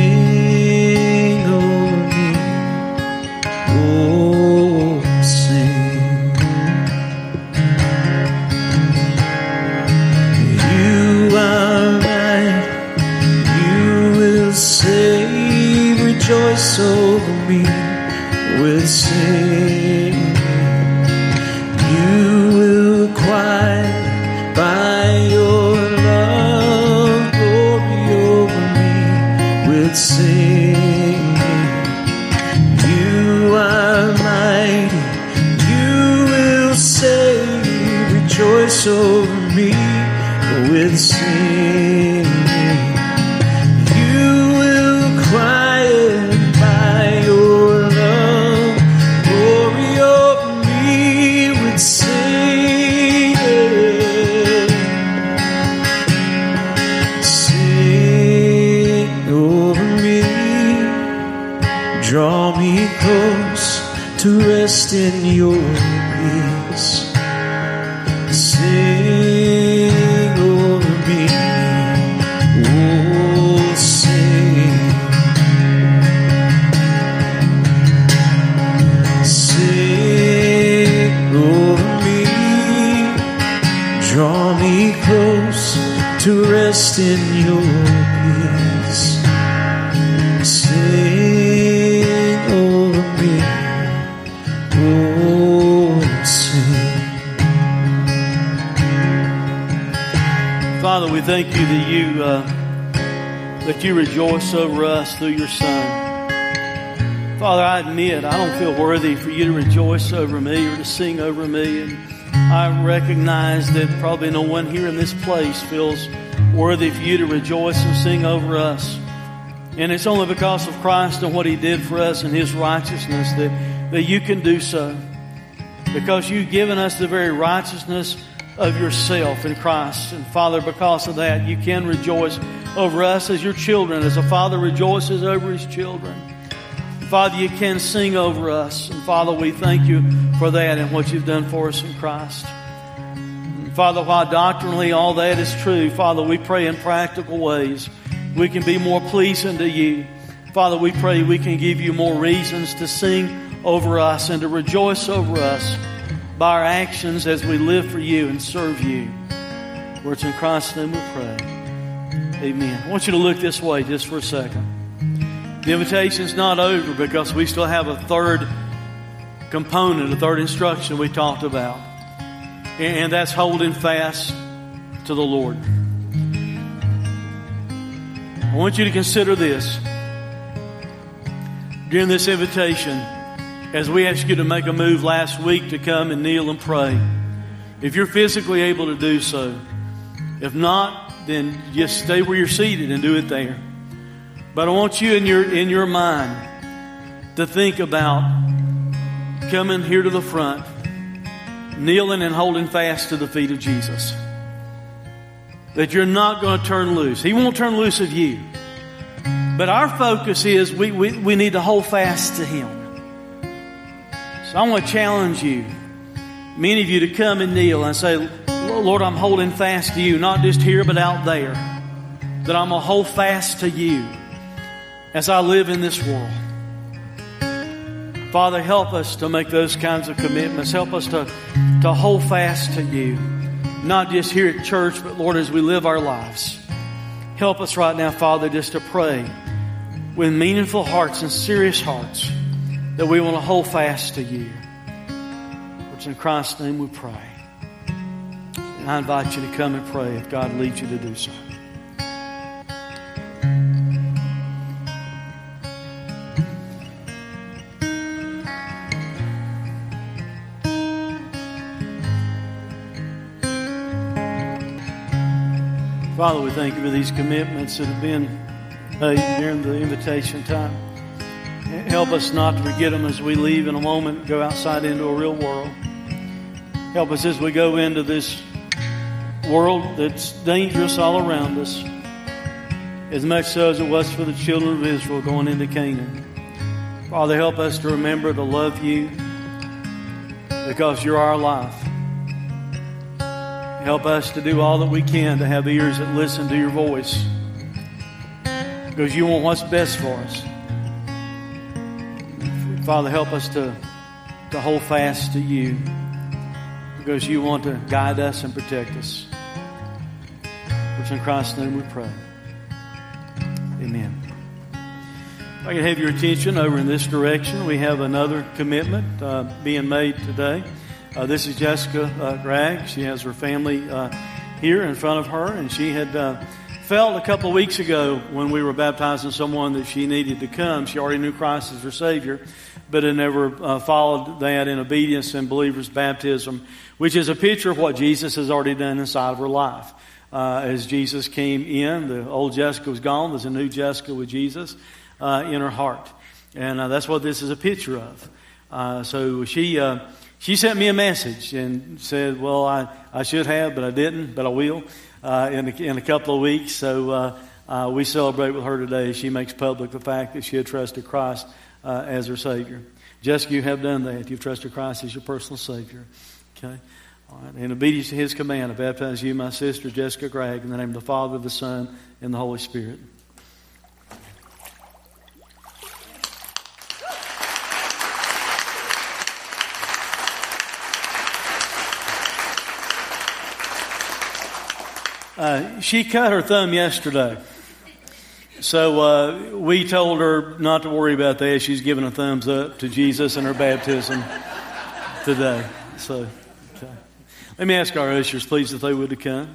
wasted 64.90 65.17
thank 101.28 101.48
you 101.48 101.66
that 101.66 101.90
you 101.90 102.24
uh, 102.24 102.40
that 103.66 103.84
you 103.84 103.94
rejoice 103.94 104.54
over 104.54 104.86
us 104.86 105.14
through 105.18 105.28
your 105.28 105.46
Son. 105.46 106.28
Father, 107.38 107.62
I 107.62 107.80
admit 107.80 108.24
I 108.24 108.34
don't 108.34 108.58
feel 108.58 108.72
worthy 108.82 109.14
for 109.14 109.28
you 109.28 109.44
to 109.44 109.52
rejoice 109.52 110.14
over 110.14 110.40
me 110.40 110.66
or 110.68 110.76
to 110.78 110.86
sing 110.86 111.20
over 111.20 111.46
me. 111.46 111.82
And 111.82 111.94
I 112.50 112.82
recognize 112.82 113.70
that 113.74 113.90
probably 114.00 114.30
no 114.30 114.40
one 114.40 114.68
here 114.68 114.88
in 114.88 114.96
this 114.96 115.12
place 115.22 115.60
feels 115.64 116.08
worthy 116.54 116.88
for 116.88 117.02
you 117.02 117.18
to 117.18 117.26
rejoice 117.26 117.76
and 117.76 117.94
sing 117.94 118.24
over 118.24 118.56
us. 118.56 118.98
And 119.76 119.92
it's 119.92 120.06
only 120.06 120.24
because 120.24 120.66
of 120.66 120.74
Christ 120.76 121.22
and 121.22 121.34
what 121.34 121.44
He 121.44 121.56
did 121.56 121.82
for 121.82 121.98
us 121.98 122.22
and 122.22 122.34
His 122.34 122.54
righteousness 122.54 123.30
that, 123.32 123.90
that 123.90 124.04
you 124.04 124.22
can 124.22 124.40
do 124.40 124.60
so. 124.60 124.96
Because 125.92 126.30
you've 126.30 126.50
given 126.50 126.78
us 126.78 126.98
the 126.98 127.06
very 127.06 127.32
righteousness 127.32 128.16
of 128.58 128.78
yourself 128.78 129.44
in 129.44 129.54
Christ. 129.54 130.12
And 130.12 130.26
Father, 130.26 130.60
because 130.60 131.06
of 131.06 131.16
that, 131.16 131.48
you 131.48 131.56
can 131.56 131.86
rejoice 131.86 132.38
over 132.76 133.02
us 133.02 133.30
as 133.30 133.42
your 133.42 133.52
children, 133.52 134.02
as 134.02 134.16
a 134.16 134.22
father 134.22 134.58
rejoices 134.58 135.22
over 135.22 135.52
his 135.52 135.64
children. 135.66 136.14
Father, 137.08 137.38
you 137.38 137.48
can 137.48 137.78
sing 137.78 138.16
over 138.16 138.50
us. 138.50 138.90
And 138.90 139.02
Father, 139.04 139.32
we 139.32 139.52
thank 139.52 139.86
you 139.86 140.02
for 140.38 140.50
that 140.50 140.76
and 140.76 140.92
what 140.92 141.10
you've 141.12 141.24
done 141.24 141.48
for 141.48 141.68
us 141.68 141.82
in 141.82 141.94
Christ. 141.94 142.44
And 142.46 143.74
Father, 143.74 144.02
while 144.02 144.30
doctrinally 144.30 144.92
all 144.92 145.14
that 145.14 145.38
is 145.38 145.54
true, 145.62 145.88
Father, 145.90 146.22
we 146.22 146.36
pray 146.36 146.66
in 146.66 146.76
practical 146.76 147.38
ways 147.38 147.88
we 148.36 148.48
can 148.48 148.64
be 148.64 148.78
more 148.78 149.00
pleasing 149.00 149.58
to 149.58 149.68
you. 149.68 150.06
Father, 150.52 150.76
we 150.76 150.92
pray 150.92 151.22
we 151.22 151.38
can 151.38 151.58
give 151.58 151.80
you 151.80 151.92
more 151.92 152.14
reasons 152.14 152.74
to 152.74 152.88
sing 152.88 153.64
over 153.64 153.98
us 153.98 154.30
and 154.30 154.42
to 154.42 154.48
rejoice 154.48 155.08
over 155.08 155.38
us 155.38 155.76
by 156.38 156.52
our 156.52 156.64
actions 156.64 157.26
as 157.26 157.44
we 157.44 157.58
live 157.58 157.90
for 157.90 157.98
you 157.98 158.28
and 158.28 158.40
serve 158.40 158.80
you. 158.80 159.10
For 160.02 160.12
it's 160.12 160.22
in 160.22 160.32
Christ's 160.34 160.76
name 160.76 160.92
we 160.92 160.98
pray. 161.12 161.36
Amen. 162.40 162.80
I 162.86 162.88
want 162.88 163.08
you 163.08 163.10
to 163.10 163.16
look 163.16 163.38
this 163.38 163.60
way 163.60 163.82
just 163.82 164.06
for 164.06 164.18
a 164.18 164.22
second. 164.22 165.62
The 165.64 165.72
invitation's 165.72 166.34
not 166.34 166.60
over 166.60 166.94
because 166.94 167.34
we 167.34 167.44
still 167.46 167.66
have 167.66 167.88
a 167.88 167.96
third 168.02 168.46
component, 169.50 170.12
a 170.12 170.16
third 170.16 170.38
instruction 170.38 170.96
we 170.96 171.08
talked 171.08 171.42
about. 171.42 171.76
And 172.78 173.12
that's 173.12 173.32
holding 173.32 173.72
fast 173.72 174.30
to 175.06 175.14
the 175.14 175.22
Lord. 175.22 175.56
I 178.44 178.54
want 178.54 178.78
you 178.78 178.84
to 178.84 178.92
consider 178.92 179.34
this 179.34 179.80
during 181.90 182.06
this 182.06 182.28
invitation 182.28 183.17
as 183.72 183.90
we 183.90 184.06
asked 184.06 184.26
you 184.26 184.36
to 184.36 184.44
make 184.44 184.66
a 184.66 184.72
move 184.72 185.04
last 185.04 185.40
week 185.40 185.70
to 185.70 185.78
come 185.78 186.10
and 186.10 186.22
kneel 186.22 186.48
and 186.48 186.58
pray. 186.58 186.98
If 187.82 187.94
you're 187.94 188.06
physically 188.06 188.62
able 188.62 188.86
to 188.86 188.96
do 188.96 189.20
so, 189.20 189.58
if 190.40 190.54
not, 190.54 191.12
then 191.26 191.60
just 191.72 192.02
stay 192.02 192.22
where 192.22 192.36
you're 192.36 192.48
seated 192.48 192.90
and 192.90 193.02
do 193.02 193.16
it 193.16 193.28
there. 193.28 193.60
But 194.54 194.68
I 194.68 194.72
want 194.72 195.00
you 195.00 195.14
in 195.14 195.26
your 195.26 195.44
in 195.44 195.68
your 195.68 195.86
mind 195.86 197.36
to 197.36 197.46
think 197.46 197.78
about 197.78 198.22
coming 199.50 199.82
here 199.82 200.02
to 200.02 200.10
the 200.10 200.22
front, 200.22 200.64
kneeling 201.78 202.22
and 202.22 202.34
holding 202.34 202.66
fast 202.66 203.10
to 203.10 203.16
the 203.16 203.28
feet 203.28 203.50
of 203.50 203.58
Jesus. 203.58 204.12
That 205.74 205.92
you're 205.92 206.06
not 206.06 206.40
going 206.40 206.60
to 206.60 206.66
turn 206.66 206.94
loose. 206.94 207.22
He 207.22 207.32
won't 207.32 207.54
turn 207.54 207.76
loose 207.76 208.00
of 208.00 208.10
you. 208.10 208.40
But 209.56 209.68
our 209.68 209.88
focus 209.96 210.44
is 210.44 210.72
we, 210.72 210.90
we, 210.90 211.16
we 211.18 211.36
need 211.36 211.52
to 211.52 211.60
hold 211.60 211.86
fast 211.86 212.36
to 212.36 212.44
Him. 212.44 212.77
So 214.50 214.56
I 214.56 214.66
want 214.66 214.86
to 214.86 214.90
challenge 214.90 215.42
you, 215.42 215.62
many 216.56 216.80
of 216.80 216.88
you, 216.88 217.00
to 217.00 217.08
come 217.08 217.42
and 217.42 217.54
kneel 217.54 217.84
and 217.84 217.94
say, 217.94 218.16
Lord, 218.48 219.02
I'm 219.02 219.14
holding 219.14 219.50
fast 219.50 219.92
to 219.92 220.00
you, 220.00 220.18
not 220.18 220.40
just 220.40 220.62
here, 220.62 220.84
but 220.84 220.96
out 220.96 221.26
there. 221.26 221.52
That 222.44 222.56
I'm 222.56 222.70
going 222.70 222.80
to 222.80 222.86
hold 222.86 223.08
fast 223.08 223.60
to 223.60 223.68
you 223.68 224.08
as 225.12 225.28
I 225.28 225.40
live 225.40 225.68
in 225.68 225.82
this 225.82 226.02
world. 226.02 226.30
Father, 228.32 228.62
help 228.62 228.94
us 228.94 229.16
to 229.16 229.28
make 229.28 229.50
those 229.50 229.76
kinds 229.76 230.08
of 230.08 230.16
commitments. 230.16 230.72
Help 230.72 230.94
us 230.94 231.08
to, 231.08 231.26
to 231.82 231.92
hold 231.92 232.22
fast 232.24 232.72
to 232.72 232.82
you, 232.82 233.16
not 233.84 234.08
just 234.08 234.32
here 234.32 234.48
at 234.48 234.64
church, 234.64 235.04
but 235.04 235.18
Lord, 235.18 235.36
as 235.36 235.50
we 235.50 235.60
live 235.60 235.84
our 235.84 236.00
lives. 236.00 236.58
Help 237.36 237.60
us 237.60 237.76
right 237.76 237.94
now, 237.94 238.10
Father, 238.10 238.48
just 238.48 238.72
to 238.72 238.80
pray 238.80 239.30
with 240.16 240.32
meaningful 240.32 240.84
hearts 240.84 241.20
and 241.20 241.30
serious 241.30 241.82
hearts 241.82 242.30
that 242.98 243.06
we 243.06 243.20
want 243.20 243.36
to 243.36 243.40
hold 243.40 243.64
fast 243.64 244.14
to 244.14 244.22
you. 244.24 244.50
Which 245.92 246.08
in 246.08 246.16
Christ's 246.16 246.58
name 246.58 246.80
we 246.80 246.88
pray. 246.88 247.30
And 247.86 248.90
I 248.90 248.98
invite 248.98 249.36
you 249.36 249.48
to 249.48 249.56
come 249.56 249.76
and 249.76 249.86
pray 249.86 250.16
if 250.16 250.28
God 250.28 250.52
leads 250.54 250.80
you 250.80 250.88
to 250.88 250.98
do 250.98 251.14
so. 251.14 251.30
Father, 266.16 266.40
we 266.40 266.50
thank 266.50 266.74
you 266.74 266.82
for 266.82 266.90
these 266.90 267.12
commitments 267.12 267.78
that 267.78 267.84
have 267.84 268.02
been 268.02 268.24
made 268.98 269.38
during 269.38 269.62
the 269.62 269.80
invitation 269.80 270.42
time. 270.42 270.87
Help 271.68 272.10
us 272.10 272.32
not 272.32 272.56
to 272.56 272.62
forget 272.62 272.92
them 272.92 273.04
as 273.04 273.20
we 273.20 273.34
leave 273.34 273.68
in 273.68 273.74
a 273.74 273.80
moment, 273.80 274.26
go 274.26 274.40
outside 274.42 274.84
into 274.84 275.04
a 275.04 275.14
real 275.14 275.34
world. 275.34 275.68
Help 276.94 277.10
us 277.10 277.26
as 277.26 277.38
we 277.38 277.52
go 277.52 277.76
into 277.76 278.02
this 278.02 278.42
world 279.48 279.84
that's 279.96 280.32
dangerous 280.44 280.96
all 280.96 281.28
around 281.28 281.58
us, 281.58 281.84
as 283.10 283.24
much 283.24 283.44
so 283.44 283.68
as 283.68 283.80
it 283.80 283.88
was 283.88 284.10
for 284.12 284.24
the 284.24 284.32
children 284.32 284.78
of 284.78 284.86
Israel 284.86 285.20
going 285.20 285.46
into 285.46 285.66
Canaan. 285.66 286.24
Father, 287.10 287.36
help 287.36 287.58
us 287.58 287.78
to 287.80 287.88
remember 287.88 288.32
to 288.32 288.42
love 288.42 288.82
you 288.82 289.10
because 290.66 291.04
you're 291.04 291.18
our 291.18 291.36
life. 291.36 291.74
Help 293.84 294.06
us 294.06 294.30
to 294.32 294.40
do 294.40 294.62
all 294.62 294.78
that 294.78 294.88
we 294.88 295.02
can 295.02 295.38
to 295.38 295.46
have 295.46 295.68
ears 295.68 295.98
that 295.98 296.14
listen 296.14 296.48
to 296.48 296.56
your 296.56 296.70
voice. 296.70 297.24
Because 298.88 299.14
you 299.14 299.26
want 299.26 299.44
what's 299.44 299.62
best 299.62 299.98
for 299.98 300.14
us. 300.14 300.47
Father, 302.88 303.10
help 303.10 303.34
us 303.34 303.48
to, 303.48 303.76
to 304.50 304.58
hold 304.62 304.80
fast 304.80 305.34
to 305.34 305.38
you. 305.38 305.76
Because 306.96 307.28
you 307.28 307.42
want 307.42 307.64
to 307.64 307.78
guide 307.90 308.18
us 308.18 308.44
and 308.44 308.54
protect 308.54 308.92
us. 308.92 309.26
Which 310.98 311.10
in 311.10 311.20
Christ's 311.20 311.58
name 311.58 311.76
we 311.76 311.82
pray. 311.90 312.10
Amen. 313.82 314.18
If 314.72 315.66
I 315.66 315.74
can 315.74 315.84
have 315.84 315.98
your 315.98 316.08
attention 316.08 316.56
over 316.56 316.78
in 316.78 316.86
this 316.86 317.06
direction, 317.06 317.66
we 317.66 317.76
have 317.76 318.00
another 318.00 318.46
commitment 318.56 319.20
uh, 319.20 319.42
being 319.62 319.86
made 319.86 320.16
today. 320.20 320.64
Uh, 321.14 321.26
this 321.26 321.46
is 321.46 321.56
Jessica 321.56 322.04
uh, 322.04 322.42
Gregg. 322.42 322.88
She 322.88 323.02
has 323.02 323.20
her 323.20 323.34
family 323.34 323.86
uh, 323.90 324.08
here 324.62 324.82
in 324.84 324.94
front 324.94 325.20
of 325.20 325.26
her, 325.26 325.52
and 325.52 325.70
she 325.70 325.90
had 325.90 326.16
uh, 326.16 326.42
felt 326.88 327.22
a 327.22 327.26
couple 327.26 327.50
of 327.50 327.54
weeks 327.54 327.80
ago 327.80 328.16
when 328.32 328.50
we 328.50 328.62
were 328.62 328.72
baptizing 328.72 329.30
someone 329.30 329.74
that 329.74 329.84
she 329.84 330.06
needed 330.06 330.40
to 330.40 330.46
come. 330.46 330.86
She 330.86 330.98
already 330.98 331.18
knew 331.18 331.32
Christ 331.32 331.70
as 331.74 331.82
her 331.82 331.90
Savior, 331.90 332.40
but 332.90 333.02
had 333.02 333.14
never 333.14 333.62
uh, 333.62 333.78
followed 333.78 334.40
that 334.40 334.68
in 334.68 334.78
obedience 334.78 335.34
in 335.34 335.48
believer's 335.48 335.90
baptism, 335.90 336.66
which 336.96 337.14
is 337.14 337.28
a 337.28 337.34
picture 337.34 337.70
of 337.70 337.76
what 337.76 337.94
Jesus 337.94 338.36
has 338.36 338.50
already 338.50 338.74
done 338.74 338.98
inside 338.98 339.32
of 339.32 339.38
her 339.38 339.50
life. 339.50 339.92
Uh, 340.32 340.62
as 340.64 340.86
Jesus 340.86 341.28
came 341.28 341.62
in, 341.62 342.08
the 342.08 342.26
old 342.26 342.54
Jessica 342.54 342.88
was 342.88 343.00
gone. 343.00 343.32
There's 343.32 343.44
a 343.44 343.50
new 343.50 343.68
Jessica 343.68 344.14
with 344.14 344.30
Jesus 344.30 344.74
in 345.20 345.60
her 345.60 345.70
heart, 345.70 346.10
and 346.54 346.80
that's 346.90 347.06
what 347.06 347.22
this 347.22 347.42
is 347.42 347.50
a 347.50 347.56
picture 347.56 347.98
of. 347.98 349.06
so 349.06 349.44
she 349.44 349.78
she 350.38 350.56
sent 350.56 350.78
me 350.78 350.88
a 350.88 350.94
message 350.94 351.52
and 351.52 352.00
said, 352.00 352.40
Well, 352.40 352.64
I, 352.64 352.88
I 353.12 353.24
should 353.24 353.44
have, 353.44 353.74
but 353.74 353.84
I 353.84 353.90
didn't, 353.90 354.34
but 354.34 354.46
I 354.46 354.48
will 354.48 354.84
uh, 355.22 355.50
in, 355.52 355.68
a, 355.68 355.76
in 355.76 355.98
a 355.98 356.00
couple 356.00 356.34
of 356.34 356.40
weeks. 356.40 356.72
So 356.72 357.10
uh, 357.10 357.38
uh, 357.68 357.90
we 357.92 358.04
celebrate 358.04 358.50
with 358.50 358.64
her 358.64 358.78
today. 358.78 359.12
She 359.12 359.30
makes 359.30 359.52
public 359.52 359.90
the 359.90 360.00
fact 360.00 360.34
that 360.34 360.44
she 360.44 360.56
had 360.56 360.66
trusted 360.66 361.04
Christ 361.04 361.46
uh, 361.84 362.04
as 362.06 362.26
her 362.26 362.36
Savior. 362.36 362.82
Jessica, 363.20 363.54
you 363.54 363.62
have 363.62 363.82
done 363.82 364.04
that. 364.04 364.30
You've 364.30 364.40
trusted 364.40 364.72
Christ 364.72 365.04
as 365.04 365.14
your 365.14 365.22
personal 365.22 365.58
Savior. 365.58 366.04
Okay? 366.56 366.78
All 367.30 367.40
right. 367.44 367.54
In 367.56 367.72
obedience 367.72 368.10
to 368.10 368.14
His 368.14 368.34
command, 368.34 368.72
I 368.72 368.74
baptize 368.74 369.22
you, 369.22 369.34
my 369.34 369.50
sister, 369.50 369.90
Jessica 369.90 370.28
Gregg, 370.28 370.62
in 370.62 370.70
the 370.70 370.76
name 370.76 370.90
of 370.90 370.94
the 370.94 371.00
Father, 371.00 371.38
the 371.38 371.50
Son, 371.50 371.94
and 372.20 372.32
the 372.32 372.38
Holy 372.38 372.58
Spirit. 372.58 372.98
Uh, 385.38 385.78
she 385.78 386.02
cut 386.02 386.32
her 386.32 386.42
thumb 386.42 386.72
yesterday. 386.72 387.40
So 388.58 389.00
uh, 389.00 389.56
we 389.56 389.86
told 389.86 390.18
her 390.18 390.58
not 390.58 390.82
to 390.82 390.90
worry 390.90 391.14
about 391.14 391.38
that. 391.38 391.62
She's 391.62 391.80
giving 391.80 392.02
a 392.02 392.10
thumbs 392.10 392.48
up 392.48 392.80
to 392.80 392.88
Jesus 392.88 393.36
in 393.36 393.44
her 393.44 393.54
baptism 393.54 394.20
today. 395.24 395.64
So, 395.96 396.26
okay. 396.76 396.92
let 397.56 397.68
me 397.68 397.74
ask 397.74 397.96
our 397.96 398.12
ushers, 398.14 398.44
please, 398.44 398.72
if 398.72 398.80
they 398.80 398.92
would 398.92 399.10
to 399.10 399.16
come. 399.16 399.54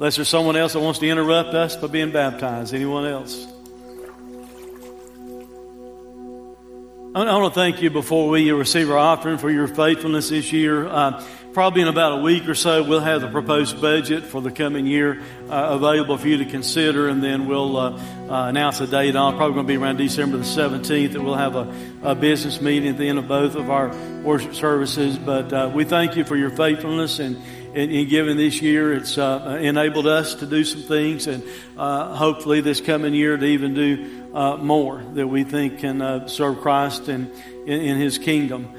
Unless 0.00 0.16
there's 0.16 0.28
someone 0.28 0.56
else 0.56 0.72
that 0.72 0.80
wants 0.80 0.98
to 0.98 1.08
interrupt 1.08 1.54
us 1.54 1.76
by 1.76 1.86
being 1.86 2.10
baptized. 2.10 2.74
Anyone 2.74 3.06
else? 3.06 3.46
I 7.14 7.32
want 7.38 7.54
to 7.54 7.60
thank 7.60 7.80
you 7.80 7.90
before 7.90 8.28
we 8.28 8.50
receive 8.50 8.90
our 8.90 8.98
offering 8.98 9.38
for 9.38 9.48
your 9.48 9.68
faithfulness 9.68 10.30
this 10.30 10.52
year. 10.52 10.88
Uh, 10.88 11.24
probably 11.54 11.82
in 11.82 11.88
about 11.88 12.18
a 12.18 12.22
week 12.22 12.48
or 12.48 12.54
so, 12.56 12.82
we'll 12.82 12.98
have 12.98 13.20
the 13.20 13.30
proposed 13.30 13.80
budget 13.80 14.24
for 14.24 14.42
the 14.42 14.50
coming 14.50 14.86
year 14.86 15.22
uh, 15.48 15.68
available 15.70 16.18
for 16.18 16.26
you 16.26 16.38
to 16.38 16.44
consider, 16.44 17.08
and 17.08 17.22
then 17.22 17.46
we'll 17.46 17.76
uh, 17.76 17.90
uh 18.28 18.48
announce 18.48 18.80
a 18.80 18.86
date 18.88 19.14
on. 19.14 19.36
Probably 19.36 19.54
going 19.54 19.66
to 19.66 19.72
be 19.72 19.76
around 19.76 19.98
December 19.98 20.36
the 20.36 20.42
17th, 20.42 21.14
and 21.14 21.24
we'll 21.24 21.36
have 21.36 21.54
a, 21.54 21.72
a, 22.02 22.14
business 22.16 22.60
meeting 22.60 22.88
at 22.88 22.98
the 22.98 23.08
end 23.08 23.20
of 23.20 23.28
both 23.28 23.54
of 23.54 23.70
our 23.70 23.94
worship 24.22 24.54
services. 24.54 25.16
But 25.16 25.52
uh, 25.52 25.70
we 25.72 25.84
thank 25.84 26.16
you 26.16 26.24
for 26.24 26.36
your 26.36 26.50
faithfulness 26.50 27.20
and 27.20 27.36
in, 27.72 27.90
in 27.90 28.08
giving 28.08 28.36
this 28.36 28.60
year. 28.60 28.92
It's 28.92 29.16
uh, 29.16 29.58
enabled 29.60 30.08
us 30.08 30.34
to 30.36 30.46
do 30.46 30.64
some 30.64 30.82
things, 30.82 31.28
and 31.28 31.44
hopefully 31.76 32.62
this 32.62 32.80
coming 32.80 33.14
year 33.14 33.36
to 33.36 33.46
even 33.46 33.74
do 33.74 34.28
uh, 34.34 34.56
more 34.56 35.00
that 35.14 35.28
we 35.28 35.44
think 35.44 35.78
can 35.78 36.02
uh, 36.02 36.26
serve 36.26 36.60
Christ 36.60 37.08
and 37.08 37.30
in, 37.64 37.80
in 37.80 37.96
His 37.98 38.18
kingdom. 38.18 38.74